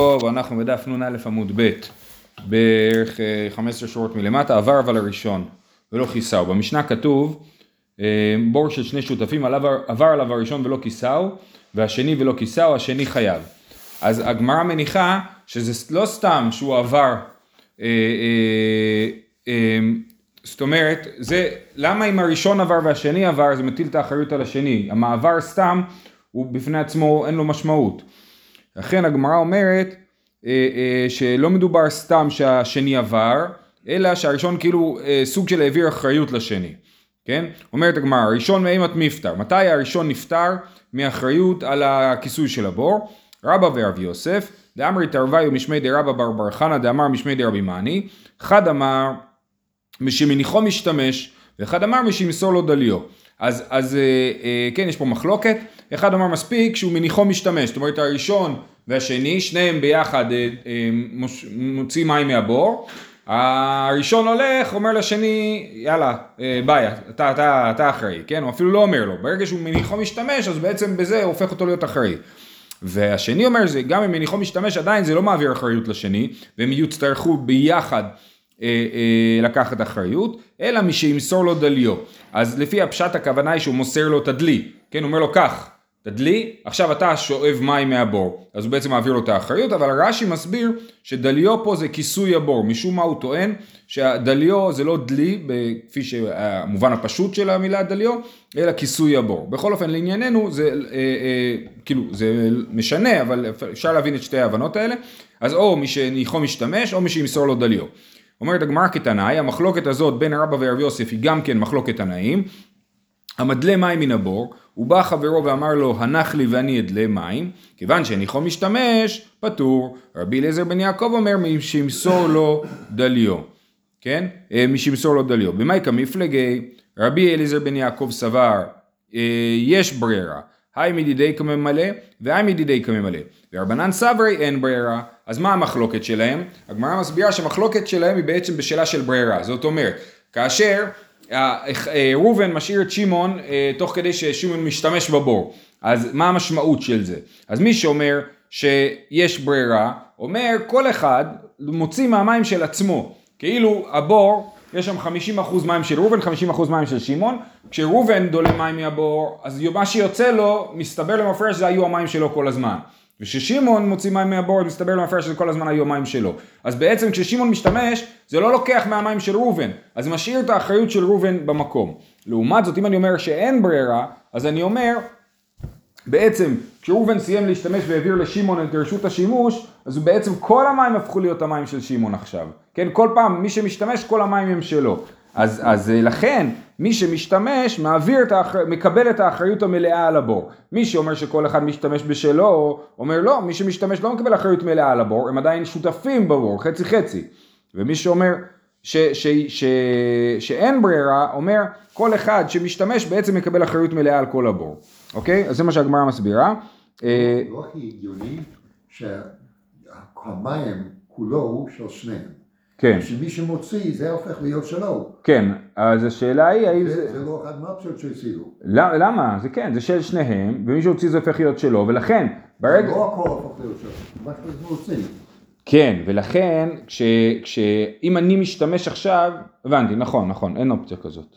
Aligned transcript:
טוב, 0.00 0.24
אנחנו 0.24 0.56
בדף 0.56 0.88
נ"א 0.88 1.16
עמוד 1.26 1.52
ב', 1.56 1.70
בערך 2.46 3.20
אה, 3.20 3.48
15 3.50 3.88
שורות 3.88 4.16
מלמטה, 4.16 4.56
עבר 4.56 4.80
אבל 4.80 4.96
הראשון 4.96 5.44
ולא 5.92 6.06
כיסהו. 6.06 6.46
במשנה 6.46 6.82
כתוב, 6.82 7.46
אה, 8.00 8.36
בור 8.52 8.70
של 8.70 8.82
שני 8.82 9.02
שותפים, 9.02 9.44
עבר 9.86 10.06
עליו 10.06 10.32
הראשון 10.32 10.66
ולא 10.66 10.78
כיסהו, 10.82 11.30
והשני 11.74 12.16
ולא 12.18 12.34
כיסהו, 12.36 12.74
השני 12.74 13.06
חייב. 13.06 13.42
אז 14.02 14.22
הגמרא 14.24 14.62
מניחה 14.62 15.20
שזה 15.46 15.94
לא 15.94 16.06
סתם 16.06 16.48
שהוא 16.50 16.76
עבר, 16.76 17.14
אה, 17.80 17.86
אה, 17.86 19.08
אה, 19.48 19.78
זאת 20.44 20.60
אומרת, 20.60 21.06
זה, 21.18 21.50
למה 21.76 22.04
אם 22.04 22.18
הראשון 22.18 22.60
עבר 22.60 22.78
והשני 22.84 23.26
עבר, 23.26 23.56
זה 23.56 23.62
מטיל 23.62 23.86
את 23.86 23.94
האחריות 23.94 24.32
על 24.32 24.42
השני. 24.42 24.88
המעבר 24.90 25.40
סתם, 25.40 25.82
הוא 26.30 26.46
בפני 26.52 26.78
עצמו, 26.78 27.26
אין 27.26 27.34
לו 27.34 27.44
משמעות. 27.44 28.02
לכן 28.76 29.04
הגמרא 29.04 29.36
אומרת 29.36 29.94
אה, 30.46 30.50
אה, 30.50 31.10
שלא 31.10 31.50
מדובר 31.50 31.90
סתם 31.90 32.26
שהשני 32.30 32.96
עבר, 32.96 33.44
אלא 33.88 34.14
שהראשון 34.14 34.56
כאילו 34.58 34.98
אה, 35.04 35.22
סוג 35.24 35.48
של 35.48 35.62
העביר 35.62 35.88
אחריות 35.88 36.32
לשני, 36.32 36.74
כן? 37.24 37.44
אומרת 37.72 37.96
הגמרא, 37.96 38.18
הראשון 38.18 38.62
מאימת 38.62 38.90
מפטר. 38.94 39.34
מתי 39.34 39.54
הראשון 39.54 40.08
נפטר 40.08 40.50
מאחריות 40.92 41.62
על 41.62 41.82
הכיסוי 41.82 42.48
של 42.48 42.66
הבור? 42.66 43.12
רבא 43.44 43.66
ורב 43.74 43.98
יוסף, 43.98 44.52
דאמרי 44.76 45.06
תרוויו 45.06 45.52
משמי 45.52 45.80
דרבא 45.80 46.12
בר 46.12 46.30
בר 46.30 46.50
חנא 46.50 46.78
דאמר 46.78 47.08
משמי 47.08 47.34
דרבי 47.34 47.60
מאני, 47.60 48.08
אחד 48.40 48.68
אמר 48.68 49.12
משמניחו 50.00 50.62
משתמש, 50.62 51.32
ואחד 51.58 51.82
אמר 51.82 52.02
משימסור 52.02 52.52
לו 52.52 52.62
דליו. 52.62 52.98
אז, 53.40 53.64
אז 53.70 53.96
אה, 53.96 54.00
אה, 54.44 54.68
כן, 54.74 54.88
יש 54.88 54.96
פה 54.96 55.04
מחלוקת, 55.04 55.56
אחד 55.94 56.14
אמר 56.14 56.28
מספיק 56.28 56.76
שהוא 56.76 56.92
מניחו 56.92 57.24
משתמש, 57.24 57.68
זאת 57.68 57.76
אומרת 57.76 57.98
הראשון 57.98 58.56
והשני, 58.88 59.40
שניהם 59.40 59.80
ביחד 59.80 60.32
אה, 60.32 60.48
אה, 60.66 60.90
מוש, 61.12 61.46
מוציא 61.56 62.04
מים 62.04 62.28
מהבור, 62.28 62.88
הראשון 63.26 64.28
הולך, 64.28 64.74
אומר 64.74 64.92
לשני, 64.92 65.68
יאללה, 65.72 66.16
אה, 66.40 66.60
ביי, 66.66 66.88
אתה, 67.10 67.30
אתה, 67.30 67.70
אתה 67.70 67.90
אחראי, 67.90 68.22
כן? 68.26 68.42
הוא 68.42 68.50
אפילו 68.50 68.70
לא 68.70 68.82
אומר 68.82 69.04
לו, 69.04 69.14
ברגע 69.22 69.46
שהוא 69.46 69.60
מניחו 69.60 69.96
משתמש, 69.96 70.48
אז 70.48 70.58
בעצם 70.58 70.96
בזה 70.96 71.22
הוא 71.22 71.32
הופך 71.32 71.50
אותו 71.50 71.66
להיות 71.66 71.84
אחראי. 71.84 72.14
והשני 72.82 73.46
אומר, 73.46 73.66
זה, 73.66 73.82
גם 73.82 74.02
אם 74.02 74.12
מניחו 74.12 74.36
משתמש, 74.36 74.76
עדיין 74.76 75.04
זה 75.04 75.14
לא 75.14 75.22
מעביר 75.22 75.52
אחריות 75.52 75.88
לשני, 75.88 76.28
והם 76.58 76.72
יצטרכו 76.72 77.36
ביחד 77.36 78.02
לקחת 79.42 79.80
אחריות, 79.80 80.40
אלא 80.60 80.80
מי 80.80 80.92
שימסור 80.92 81.44
לו 81.44 81.54
דליו. 81.54 81.94
אז 82.32 82.58
לפי 82.58 82.82
הפשט 82.82 83.14
הכוונה 83.14 83.50
היא 83.50 83.60
שהוא 83.60 83.74
מוסר 83.74 84.08
לו 84.08 84.18
את 84.18 84.28
הדלי, 84.28 84.68
כן, 84.90 85.02
הוא 85.02 85.08
אומר 85.08 85.18
לו 85.18 85.32
קח, 85.32 85.70
תדלי, 86.06 86.56
עכשיו 86.64 86.92
אתה 86.92 87.16
שואב 87.16 87.58
מים 87.60 87.90
מהבור, 87.90 88.46
אז 88.54 88.64
הוא 88.64 88.72
בעצם 88.72 88.90
מעביר 88.90 89.12
לו 89.12 89.18
את 89.24 89.28
האחריות, 89.28 89.72
אבל 89.72 90.02
רש"י 90.02 90.24
מסביר 90.24 90.72
שדליו 91.02 91.64
פה 91.64 91.76
זה 91.76 91.88
כיסוי 91.88 92.34
הבור, 92.34 92.64
משום 92.64 92.96
מה 92.96 93.02
הוא 93.02 93.20
טוען 93.20 93.54
שהדליו 93.86 94.72
זה 94.72 94.84
לא 94.84 94.98
דלי, 95.06 95.42
כפי 95.88 96.02
שהמובן 96.02 96.92
הפשוט 96.92 97.34
של 97.34 97.50
המילה 97.50 97.82
דליו, 97.82 98.12
אלא 98.56 98.72
כיסוי 98.72 99.16
הבור. 99.16 99.46
בכל 99.50 99.72
אופן 99.72 99.90
לענייננו 99.90 100.50
זה 100.50 100.68
אה, 100.68 100.98
אה, 100.98 101.56
כאילו 101.84 102.02
זה 102.12 102.48
משנה, 102.70 103.22
אבל 103.22 103.46
אפשר 103.72 103.92
להבין 103.92 104.14
את 104.14 104.22
שתי 104.22 104.38
ההבנות 104.38 104.76
האלה, 104.76 104.94
אז 105.40 105.54
או 105.54 105.76
מי 105.76 105.86
שניחו 105.86 106.40
משתמש 106.40 106.94
או 106.94 107.00
מי 107.00 107.08
שימסור 107.08 107.46
לו 107.46 107.54
דליו. 107.54 107.84
אומרת 108.40 108.62
הגמרא 108.62 108.88
כתנאי, 108.88 109.38
המחלוקת 109.38 109.86
הזאת 109.86 110.18
בין 110.18 110.34
רבא 110.34 110.56
ורב 110.60 110.80
יוסף 110.80 111.08
היא 111.10 111.18
גם 111.22 111.42
כן 111.42 111.58
מחלוקת 111.58 111.96
תנאים. 111.96 112.44
המדלה 113.38 113.76
מים 113.76 114.00
מן 114.00 114.12
הבור, 114.12 114.54
הוא 114.74 114.86
בא 114.86 115.02
חברו 115.02 115.44
ואמר 115.44 115.74
לו, 115.74 115.96
הנח 115.98 116.34
לי 116.34 116.46
ואני 116.46 116.80
אדלה 116.80 117.06
מים, 117.06 117.50
כיוון 117.76 118.04
שהניחו 118.04 118.40
משתמש, 118.40 119.28
פטור. 119.40 119.96
רבי 120.16 120.40
אליעזר 120.40 120.64
בן 120.64 120.80
יעקב 120.80 121.10
אומר, 121.12 121.36
משימסור 121.38 122.26
לו 122.26 122.62
דליו. 122.90 123.36
כן? 124.00 124.26
משימסור 124.68 125.14
לו 125.14 125.22
דליו. 125.22 125.52
במאי 125.52 125.80
כמפלגי, 125.84 126.68
רבי 126.98 127.34
אליעזר 127.34 127.60
בן 127.60 127.76
יעקב 127.76 128.08
סבר, 128.10 128.62
יש 129.58 129.92
ברירה. 129.92 130.40
היי 130.76 130.92
מדידי 130.92 131.34
כממלא 131.36 131.84
והי 132.20 132.42
מדידי 132.42 132.82
כממלא. 132.82 133.18
ורבנן 133.52 133.92
סברי 133.92 134.36
אין 134.36 134.60
ברירה. 134.60 135.02
אז 135.26 135.38
מה 135.38 135.52
המחלוקת 135.52 136.04
שלהם? 136.04 136.44
הגמרא 136.68 137.00
מסבירה 137.00 137.32
שהמחלוקת 137.32 137.86
שלהם 137.86 138.16
היא 138.16 138.24
בעצם 138.24 138.56
בשאלה 138.56 138.86
של 138.86 139.00
ברירה. 139.00 139.42
זאת 139.42 139.64
אומרת, 139.64 139.94
כאשר 140.32 140.84
ראובן 142.14 142.52
משאיר 142.52 142.82
את 142.82 142.90
שמעון 142.90 143.38
תוך 143.78 143.94
כדי 143.94 144.12
ששמעון 144.12 144.64
משתמש 144.64 145.10
בבור. 145.10 145.54
אז 145.82 146.08
מה 146.12 146.28
המשמעות 146.28 146.82
של 146.82 147.04
זה? 147.04 147.16
אז 147.48 147.60
מי 147.60 147.74
שאומר 147.74 148.20
שיש 148.50 149.38
ברירה, 149.38 149.92
אומר 150.18 150.56
כל 150.66 150.90
אחד 150.90 151.24
מוציא 151.60 152.08
מהמים 152.08 152.44
של 152.44 152.62
עצמו. 152.62 153.14
כאילו 153.38 153.86
הבור, 153.92 154.55
יש 154.76 154.86
שם 154.86 154.96
50% 155.38 155.66
מים 155.66 155.84
של 155.84 156.00
ראובן, 156.00 156.18
50% 156.18 156.70
מים 156.70 156.86
של 156.86 156.98
שמעון. 156.98 157.38
כשראובן 157.70 158.28
דולה 158.28 158.52
מים 158.52 158.76
מהבור, 158.76 159.40
אז 159.44 159.62
מה 159.72 159.86
שיוצא 159.86 160.30
לו, 160.30 160.72
מסתבר 160.74 161.16
למפרש 161.16 161.56
שזה 161.56 161.66
היו 161.66 161.84
המים 161.84 162.06
שלו 162.06 162.34
כל 162.34 162.48
הזמן. 162.48 162.76
וכששמעון 163.20 163.88
מוציא 163.88 164.10
מים 164.10 164.30
מהבור, 164.30 164.62
מסתבר 164.62 164.94
למפרש 164.94 165.24
שזה 165.24 165.34
כל 165.34 165.48
הזמן 165.48 165.68
היו 165.68 165.82
המים 165.82 166.06
שלו. 166.06 166.32
אז 166.64 166.74
בעצם 166.74 167.10
כששמעון 167.10 167.50
משתמש, 167.50 168.04
זה 168.28 168.40
לא 168.40 168.52
לוקח 168.52 168.86
מהמים 168.88 169.20
של 169.20 169.36
ראובן, 169.36 169.70
אז 169.94 170.04
זה 170.04 170.10
משאיר 170.10 170.40
את 170.40 170.50
האחריות 170.50 170.90
של 170.90 171.04
ראובן 171.04 171.46
במקום. 171.46 171.94
לעומת 172.26 172.64
זאת, 172.64 172.78
אם 172.78 172.86
אני 172.86 172.96
אומר 172.96 173.18
שאין 173.18 173.62
ברירה, 173.62 174.06
אז 174.32 174.46
אני 174.46 174.62
אומר, 174.62 174.96
בעצם 176.06 176.54
כשראובן 176.82 177.18
סיים 177.18 177.46
להשתמש 177.46 177.84
והעביר 177.86 178.14
לשמעון 178.14 178.64
את 178.64 178.74
רשות 178.74 179.04
השימוש, 179.04 179.66
אז 179.84 179.98
בעצם 179.98 180.34
כל 180.40 180.66
המים 180.66 180.96
הפכו 180.96 181.20
להיות 181.20 181.42
המים 181.42 181.66
של 181.66 181.80
שמעון 181.80 182.14
עכשיו. 182.14 182.46
כן, 182.74 182.88
כל 182.92 183.08
פעם 183.14 183.42
מי 183.42 183.48
שמשתמש, 183.48 184.04
כל 184.04 184.22
המים 184.22 184.48
הם 184.48 184.62
שלו. 184.62 185.02
אז, 185.34 185.60
אז 185.64 185.90
לכן, 185.90 186.46
מי 186.78 186.92
שמשתמש, 186.92 187.78
מעביר 187.78 188.22
את 188.22 188.32
האחר... 188.32 188.64
מקבל 188.66 189.10
את 189.10 189.20
האחריות 189.20 189.62
המלאה 189.62 190.06
על 190.06 190.16
הבור. 190.16 190.50
מי 190.72 190.84
שאומר 190.84 191.14
שכל 191.14 191.46
אחד 191.46 191.64
משתמש 191.64 192.02
בשלו, 192.02 192.80
אומר 192.98 193.20
לא, 193.20 193.42
מי 193.42 193.54
שמשתמש 193.54 194.00
לא 194.00 194.14
מקבל 194.14 194.34
אחריות 194.34 194.62
מלאה 194.62 194.90
על 194.90 195.00
הבור, 195.00 195.28
הם 195.28 195.38
עדיין 195.38 195.64
שותפים 195.64 196.28
בבור, 196.28 196.62
חצי 196.62 196.84
חצי. 196.84 197.24
ומי 197.74 197.94
שאומר 197.94 198.34
ש, 198.86 198.96
ש, 198.96 199.26
ש, 199.26 199.26
ש, 199.48 199.64
שאין 200.38 200.82
ברירה, 200.82 201.32
אומר 201.32 201.62
כל 201.92 202.14
אחד 202.14 202.44
שמשתמש 202.48 203.06
בעצם 203.06 203.34
מקבל 203.34 203.62
אחריות 203.62 203.92
מלאה 203.92 204.18
על 204.18 204.26
כל 204.26 204.46
הבור. 204.46 204.80
אוקיי? 205.14 205.48
אז 205.48 205.56
זה 205.56 205.64
מה 205.64 205.72
שהגמרא 205.72 206.04
מסבירה. 206.04 206.54
לא 207.02 207.66
הכי 207.68 207.78
הגיוני 207.78 208.40
שהמים 208.88 209.14
כולו 211.08 211.38
הוא 211.38 211.68
של 211.76 211.88
שניהם. 211.88 212.28
כן. 212.78 213.00
שמי 213.00 213.30
שמוציא 213.30 213.96
זה 213.96 214.10
הופך 214.10 214.42
להיות 214.42 214.66
שלו. 214.66 215.12
כן, 215.24 215.52
אז 215.76 216.04
השאלה 216.04 216.46
היא 216.46 216.68
האם 216.68 216.88
זה... 216.88 217.12
זה 217.12 217.24
לא 217.24 217.42
אחד 217.44 217.60
מהפשוט 217.60 217.98
שהצילו. 217.98 218.50
למה? 218.64 219.38
זה 219.42 219.48
כן, 219.48 219.74
זה 219.74 219.80
של 219.80 220.02
שניהם, 220.02 220.64
ומי 220.66 220.82
שהוציא 220.82 221.10
זה 221.10 221.18
הופך 221.18 221.40
להיות 221.40 221.58
שלו, 221.58 221.84
ולכן, 221.88 222.26
ברגע... 222.60 222.88
לא 222.88 223.12
הכל 223.12 223.28
הופך 223.28 223.60
להיות 223.60 223.76
שלו, 223.80 223.90
מה 224.24 224.32
שאתה 224.32 224.68
מוציא. 224.70 225.25
כן, 225.66 226.02
ולכן, 226.06 226.68
כש... 226.86 227.02
כש... 227.42 227.58
אם 228.02 228.16
אני 228.16 228.36
משתמש 228.36 228.88
עכשיו, 228.88 229.32
הבנתי, 229.64 229.96
נכון, 229.96 230.28
נכון, 230.28 230.56
אין 230.56 230.70
אופציה 230.70 230.96
כזאת. 230.96 231.36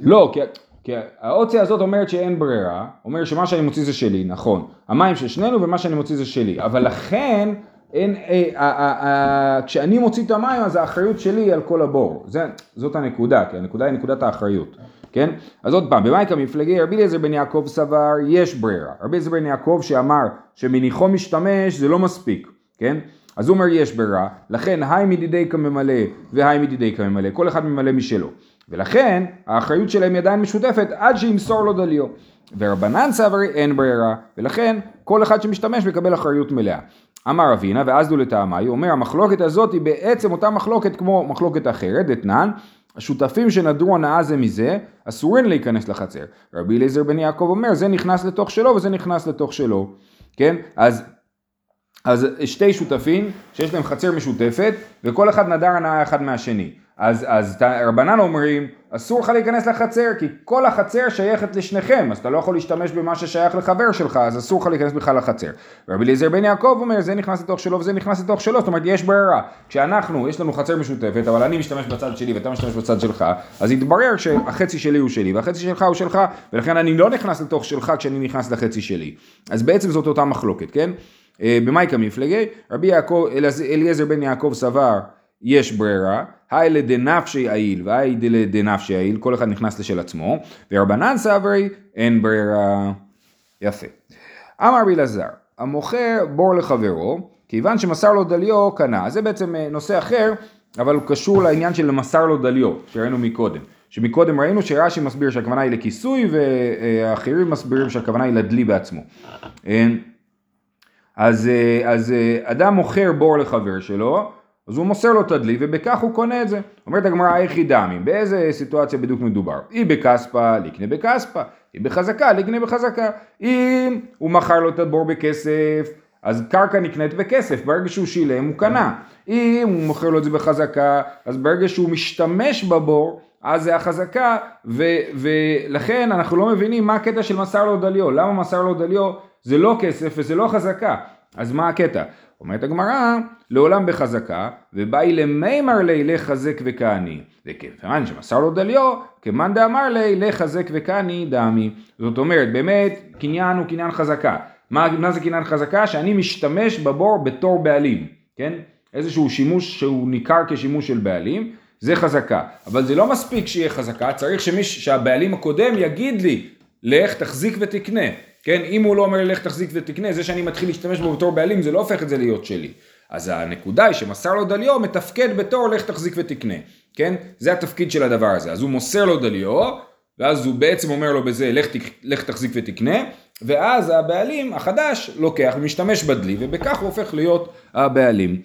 לא, 0.00 0.30
כי... 0.32 0.40
כי 0.84 0.92
האופציה 1.20 1.62
הזאת 1.62 1.80
אומרת 1.80 2.08
שאין 2.08 2.38
ברירה, 2.38 2.86
אומר 3.04 3.24
שמה 3.24 3.46
שאני 3.46 3.62
מוציא 3.62 3.84
זה 3.84 3.92
שלי, 3.92 4.24
נכון. 4.24 4.66
המים 4.88 5.16
של 5.16 5.28
שנינו 5.28 5.62
ומה 5.62 5.78
שאני 5.78 5.94
מוציא 5.94 6.16
זה 6.16 6.26
שלי, 6.26 6.60
אבל 6.60 6.86
לכן 6.86 7.54
אין, 7.92 8.16
אה, 8.16 8.22
אה, 8.22 8.52
אה, 8.56 9.56
אה, 9.56 9.62
כשאני 9.62 9.98
מוציא 9.98 10.24
את 10.24 10.30
המים 10.30 10.62
אז 10.62 10.76
האחריות 10.76 11.20
שלי 11.20 11.52
על 11.52 11.60
כל 11.60 11.82
הבור, 11.82 12.24
זה, 12.26 12.46
זאת 12.76 12.96
הנקודה, 12.96 13.44
כי 13.50 13.56
הנקודה 13.56 13.84
היא 13.84 13.92
נקודת 13.92 14.22
האחריות, 14.22 14.76
כן? 15.12 15.30
אז 15.62 15.74
עוד 15.74 15.90
פעם, 15.90 16.04
במאי 16.04 16.26
כמפלגי 16.26 16.80
רבי 16.80 16.96
אליעזר 16.96 17.18
בן 17.18 17.32
יעקב 17.32 17.64
סבר 17.66 18.12
יש 18.28 18.54
ברירה, 18.54 18.92
רבי 19.02 19.16
אליעזר 19.16 19.30
בן 19.30 19.46
יעקב 19.46 19.80
שאמר 19.82 20.26
שמניחו 20.54 21.08
משתמש 21.08 21.74
זה 21.74 21.88
לא 21.88 21.98
מספיק, 21.98 22.48
כן? 22.78 22.96
אז 23.36 23.48
הוא 23.48 23.54
אומר 23.54 23.66
יש 23.66 23.92
ברירה, 23.96 24.28
לכן 24.50 24.80
היי 24.82 25.06
מדידי 25.06 25.48
כממלא 25.48 26.02
והי 26.32 26.58
מדידי 26.58 26.96
כממלא, 26.96 27.28
כל 27.32 27.48
אחד 27.48 27.66
ממלא 27.66 27.92
משלו, 27.92 28.28
ולכן 28.68 29.24
האחריות 29.46 29.90
שלהם 29.90 30.12
היא 30.12 30.20
עדיין 30.20 30.40
משותפת 30.40 30.88
עד 30.96 31.16
שימסור 31.16 31.62
לו 31.62 31.72
דליו. 31.72 32.06
ורבנן 32.58 33.12
סברי 33.12 33.48
אין 33.48 33.76
ברירה, 33.76 34.14
ולכן 34.38 34.78
כל 35.04 35.22
אחד 35.22 35.42
שמשתמש 35.42 35.86
מקבל 35.86 36.14
אחריות 36.14 36.52
מלאה. 36.52 36.78
אמר 37.28 37.52
אבינה 37.52 37.82
ואז 37.86 38.08
דו 38.08 38.16
לטעמי, 38.16 38.64
הוא 38.64 38.70
אומר 38.70 38.90
המחלוקת 38.90 39.40
הזאת 39.40 39.72
היא 39.72 39.80
בעצם 39.80 40.32
אותה 40.32 40.50
מחלוקת 40.50 40.96
כמו 40.96 41.26
מחלוקת 41.28 41.66
אחרת, 41.66 42.06
דתנן, 42.06 42.50
השותפים 42.96 43.50
שנדרו 43.50 43.94
הנאה 43.94 44.22
זה 44.22 44.36
מזה, 44.36 44.78
אסורים 45.04 45.44
להיכנס 45.44 45.88
לחצר. 45.88 46.24
רבי 46.54 46.76
אליעזר 46.76 47.02
בן 47.02 47.18
יעקב 47.18 47.46
אומר 47.50 47.74
זה 47.74 47.88
נכנס 47.88 48.24
לתוך 48.24 48.50
שלו 48.50 48.70
וזה 48.70 48.88
נכנס 48.88 49.26
לתוך 49.26 49.52
שלו, 49.52 49.90
כן? 50.36 50.56
אז, 50.76 51.02
אז 52.04 52.26
שתי 52.44 52.72
שותפים 52.72 53.30
שיש 53.52 53.74
להם 53.74 53.82
חצר 53.82 54.12
משותפת 54.12 54.74
וכל 55.04 55.30
אחד 55.30 55.48
נדר 55.48 55.66
הנאה 55.66 56.02
אחד 56.02 56.22
מהשני. 56.22 56.74
אז, 57.00 57.26
אז 57.28 57.56
רבנן 57.86 58.20
אומרים, 58.20 58.66
אסור 58.90 59.20
לך 59.20 59.28
להיכנס 59.28 59.66
לחצר, 59.66 60.08
כי 60.18 60.26
כל 60.44 60.66
החצר 60.66 61.08
שייכת 61.08 61.56
לשניכם, 61.56 62.08
אז 62.12 62.18
אתה 62.18 62.30
לא 62.30 62.38
יכול 62.38 62.54
להשתמש 62.54 62.92
במה 62.92 63.14
ששייך 63.14 63.54
לחבר 63.54 63.92
שלך, 63.92 64.16
אז 64.16 64.38
אסור 64.38 64.60
לך 64.60 64.66
להיכנס 64.66 64.92
בכלל 64.92 65.16
לחצר. 65.16 65.50
רבי 65.88 66.04
אליעזר 66.04 66.28
בן 66.28 66.44
יעקב 66.44 66.76
אומר, 66.80 67.00
זה 67.00 67.14
נכנס 67.14 67.42
לתוך 67.42 67.60
שלו 67.60 67.80
וזה 67.80 67.92
נכנס 67.92 68.20
לתוך 68.20 68.40
שלו, 68.40 68.58
זאת 68.58 68.66
אומרת, 68.66 68.82
יש 68.84 69.02
ברירה. 69.02 69.42
כשאנחנו, 69.68 70.28
יש 70.28 70.40
לנו 70.40 70.52
חצר 70.52 70.76
משותפת, 70.76 71.28
אבל 71.28 71.42
אני 71.42 71.58
משתמש 71.58 71.86
בצד 71.86 72.16
שלי 72.16 72.32
ואתה 72.32 72.50
משתמש 72.50 72.74
בצד 72.74 73.00
שלך, 73.00 73.24
אז 73.60 73.72
יתברר 73.72 74.16
שהחצי 74.16 74.78
שלי 74.78 74.98
הוא 74.98 75.08
שלי 75.08 75.32
והחצי 75.32 75.60
שלך 75.60 75.82
הוא 75.82 75.94
שלך, 75.94 76.18
ולכן 76.52 76.76
אני 76.76 76.96
לא 76.96 77.10
נכנס 77.10 77.40
לתוך 77.40 77.64
שלך 77.64 77.92
כשאני 77.98 78.18
נכנס 78.18 78.50
לחצי 78.50 78.80
שלי. 78.80 79.14
אז 79.50 79.62
בעצם 79.62 79.90
זאת 79.90 80.06
אותה 80.06 80.24
מחלוקת, 80.24 80.70
כן? 80.70 80.90
אה, 81.42 81.58
במאי 81.64 81.86
כמפלגי, 81.86 82.46
רבי 82.70 82.86
יעקב, 82.86 83.26
אליעזר 83.60 84.04
בן 84.04 84.22
יעקב 84.22 84.50
סבר, 84.54 84.98
יש 85.42 85.72
ברירה, 85.72 86.24
היי 86.50 86.70
לדנפשי 86.70 87.50
עיל 87.50 87.82
והי 87.84 88.16
לדנפשי 88.20 88.94
עיל, 88.94 89.16
כל 89.16 89.34
אחד 89.34 89.48
נכנס 89.48 89.78
לשל 89.78 89.98
עצמו, 90.00 90.38
ורבנן 90.72 91.16
סברי, 91.16 91.68
אין 91.96 92.22
ברירה. 92.22 92.92
יפה. 93.60 93.86
אמר 94.62 94.82
רבי 94.82 94.94
אלעזר, 94.94 95.28
המוכר 95.58 96.26
בור 96.36 96.54
לחברו, 96.54 97.30
כיוון 97.48 97.78
שמסר 97.78 98.12
לו 98.12 98.24
דליו, 98.24 98.74
קנה. 98.74 99.10
זה 99.10 99.22
בעצם 99.22 99.56
אה, 99.56 99.68
נושא 99.70 99.98
אחר, 99.98 100.32
אבל 100.78 100.94
הוא 100.94 101.02
קשור 101.06 101.42
לעניין 101.42 101.74
של 101.74 101.90
מסר 101.90 102.26
לו 102.26 102.36
דליו, 102.36 102.72
שראינו 102.86 103.18
מקודם. 103.18 103.60
שמקודם 103.90 104.40
ראינו 104.40 104.62
שרש"י 104.62 105.00
מסביר 105.00 105.30
שהכוונה 105.30 105.60
היא 105.60 105.70
לכיסוי, 105.70 106.30
ואחרים 106.30 107.50
מסבירים 107.50 107.90
שהכוונה 107.90 108.24
היא 108.24 108.32
לדלי 108.32 108.64
בעצמו. 108.64 109.00
אה, 109.66 109.86
אז, 111.16 111.48
אה, 111.48 111.90
אז 111.92 112.12
אה, 112.12 112.38
אדם 112.42 112.74
מוכר 112.74 113.12
בור 113.12 113.38
לחבר 113.38 113.80
שלו, 113.80 114.32
אז 114.70 114.76
הוא 114.76 114.86
מוסר 114.86 115.12
לו 115.12 115.20
את 115.20 115.32
הדלי 115.32 115.56
ובכך 115.60 115.98
הוא 115.98 116.14
קונה 116.14 116.42
את 116.42 116.48
זה. 116.48 116.60
אומרת 116.86 117.06
הגמרא 117.06 117.32
היכי 117.32 117.64
דמי, 117.64 117.98
באיזה 117.98 118.48
סיטואציה 118.50 118.98
בדיוק 118.98 119.20
מדובר? 119.20 119.58
אי 119.70 119.84
בכספא, 119.84 120.58
לקנה 120.64 120.86
בכספא, 120.86 121.42
אי 121.74 121.80
בחזקה, 121.80 122.32
לקנה 122.32 122.60
בחזקה. 122.60 123.10
אם 123.40 124.00
הוא 124.18 124.30
מכר 124.30 124.60
לו 124.60 124.68
את 124.68 124.78
הבור 124.78 125.04
בכסף, 125.04 125.88
אז 126.22 126.42
קרקע 126.50 126.80
נקנית 126.80 127.14
בכסף, 127.14 127.64
ברגע 127.64 127.88
שהוא 127.88 128.06
שילם 128.06 128.46
הוא 128.46 128.54
קנה. 128.56 128.94
אם 129.28 129.68
הוא 129.72 129.82
מוכר 129.82 130.08
לו 130.08 130.18
את 130.18 130.24
זה 130.24 130.30
בחזקה, 130.30 131.02
אז 131.26 131.36
ברגע 131.36 131.68
שהוא 131.68 131.90
משתמש 131.90 132.64
בבור, 132.64 133.20
אז 133.42 133.62
זה 133.62 133.76
החזקה, 133.76 134.36
ו, 134.64 134.84
ולכן 135.14 136.12
אנחנו 136.12 136.36
לא 136.36 136.46
מבינים 136.46 136.86
מה 136.86 136.94
הקטע 136.94 137.22
של 137.22 137.36
מסר 137.36 137.64
לו 137.64 137.76
דליו, 137.76 138.10
למה 138.10 138.32
מסר 138.32 138.62
לו 138.62 138.74
דליו 138.74 139.12
זה 139.42 139.58
לא 139.58 139.76
כסף 139.80 140.12
וזה 140.16 140.34
לא 140.34 140.48
חזקה, 140.48 140.96
אז 141.36 141.52
מה 141.52 141.68
הקטע? 141.68 142.02
אומרת 142.40 142.62
הגמרא, 142.62 143.16
לעולם 143.50 143.86
בחזקה, 143.86 144.50
ובאי 144.74 145.12
למימר 145.12 145.78
לי 145.78 146.04
לחזק 146.04 146.60
וכעני. 146.64 147.20
וכיוון 147.46 148.06
שמסר 148.06 148.40
לו 148.40 148.50
דליו, 148.50 148.94
כמאן 149.22 149.54
דאמר 149.54 149.88
לי 149.88 150.16
לחזק 150.16 150.68
וכעני 150.72 151.26
דמי. 151.30 151.70
זאת 151.98 152.18
אומרת, 152.18 152.52
באמת, 152.52 152.98
קניין 153.18 153.56
הוא 153.56 153.66
קניין 153.66 153.90
חזקה. 153.90 154.36
מה, 154.70 154.88
מה 154.98 155.12
זה 155.12 155.20
קניין 155.20 155.44
חזקה? 155.44 155.86
שאני 155.86 156.12
משתמש 156.12 156.78
בבור 156.78 157.24
בתור 157.24 157.62
בעלים, 157.62 158.06
כן? 158.36 158.52
איזשהו 158.94 159.30
שימוש 159.30 159.80
שהוא 159.80 160.08
ניכר 160.08 160.42
כשימוש 160.48 160.88
של 160.88 160.98
בעלים, 160.98 161.52
זה 161.80 161.96
חזקה. 161.96 162.42
אבל 162.66 162.84
זה 162.84 162.94
לא 162.94 163.10
מספיק 163.10 163.46
שיהיה 163.46 163.68
חזקה, 163.68 164.12
צריך 164.12 164.40
שמיש, 164.40 164.84
שהבעלים 164.84 165.34
הקודם 165.34 165.74
יגיד 165.78 166.22
לי, 166.22 166.46
לך 166.82 167.14
תחזיק 167.14 167.56
ותקנה. 167.60 168.29
כן, 168.42 168.62
אם 168.64 168.82
הוא 168.82 168.96
לא 168.96 169.02
אומר 169.04 169.18
לי 169.18 169.24
לך 169.24 169.38
תחזיק 169.38 169.70
ותקנה, 169.72 170.12
זה 170.12 170.24
שאני 170.24 170.42
מתחיל 170.42 170.68
להשתמש 170.68 170.98
בו 170.98 171.16
בתור 171.16 171.32
בעלים, 171.32 171.62
זה 171.62 171.72
לא 171.72 171.78
הופך 171.78 172.02
את 172.02 172.08
זה 172.08 172.16
להיות 172.18 172.44
שלי. 172.44 172.72
אז 173.10 173.28
הנקודה 173.28 173.84
היא 173.84 173.94
שמסר 173.94 174.34
לו 174.34 174.44
דליו 174.44 174.80
מתפקד 174.80 175.36
בתור 175.36 175.68
לך 175.68 175.82
תחזיק 175.82 176.12
ותקנה, 176.16 176.54
כן? 176.96 177.14
זה 177.38 177.52
התפקיד 177.52 177.90
של 177.90 178.02
הדבר 178.02 178.26
הזה. 178.26 178.52
אז 178.52 178.62
הוא 178.62 178.70
מוסר 178.70 179.04
לו 179.04 179.16
דליו, 179.16 179.70
ואז 180.18 180.46
הוא 180.46 180.54
בעצם 180.54 180.90
אומר 180.90 181.12
לו 181.12 181.24
בזה 181.24 181.52
לך, 181.52 181.66
תק- 181.66 181.94
לך 182.02 182.22
תחזיק 182.22 182.50
ותקנה, 182.54 183.04
ואז 183.42 183.90
הבעלים 183.90 184.52
החדש 184.54 185.10
לוקח 185.16 185.54
ומשתמש 185.56 186.04
בדלי, 186.04 186.36
ובכך 186.38 186.78
הוא 186.78 186.86
הופך 186.86 187.14
להיות 187.14 187.52
הבעלים. 187.74 188.42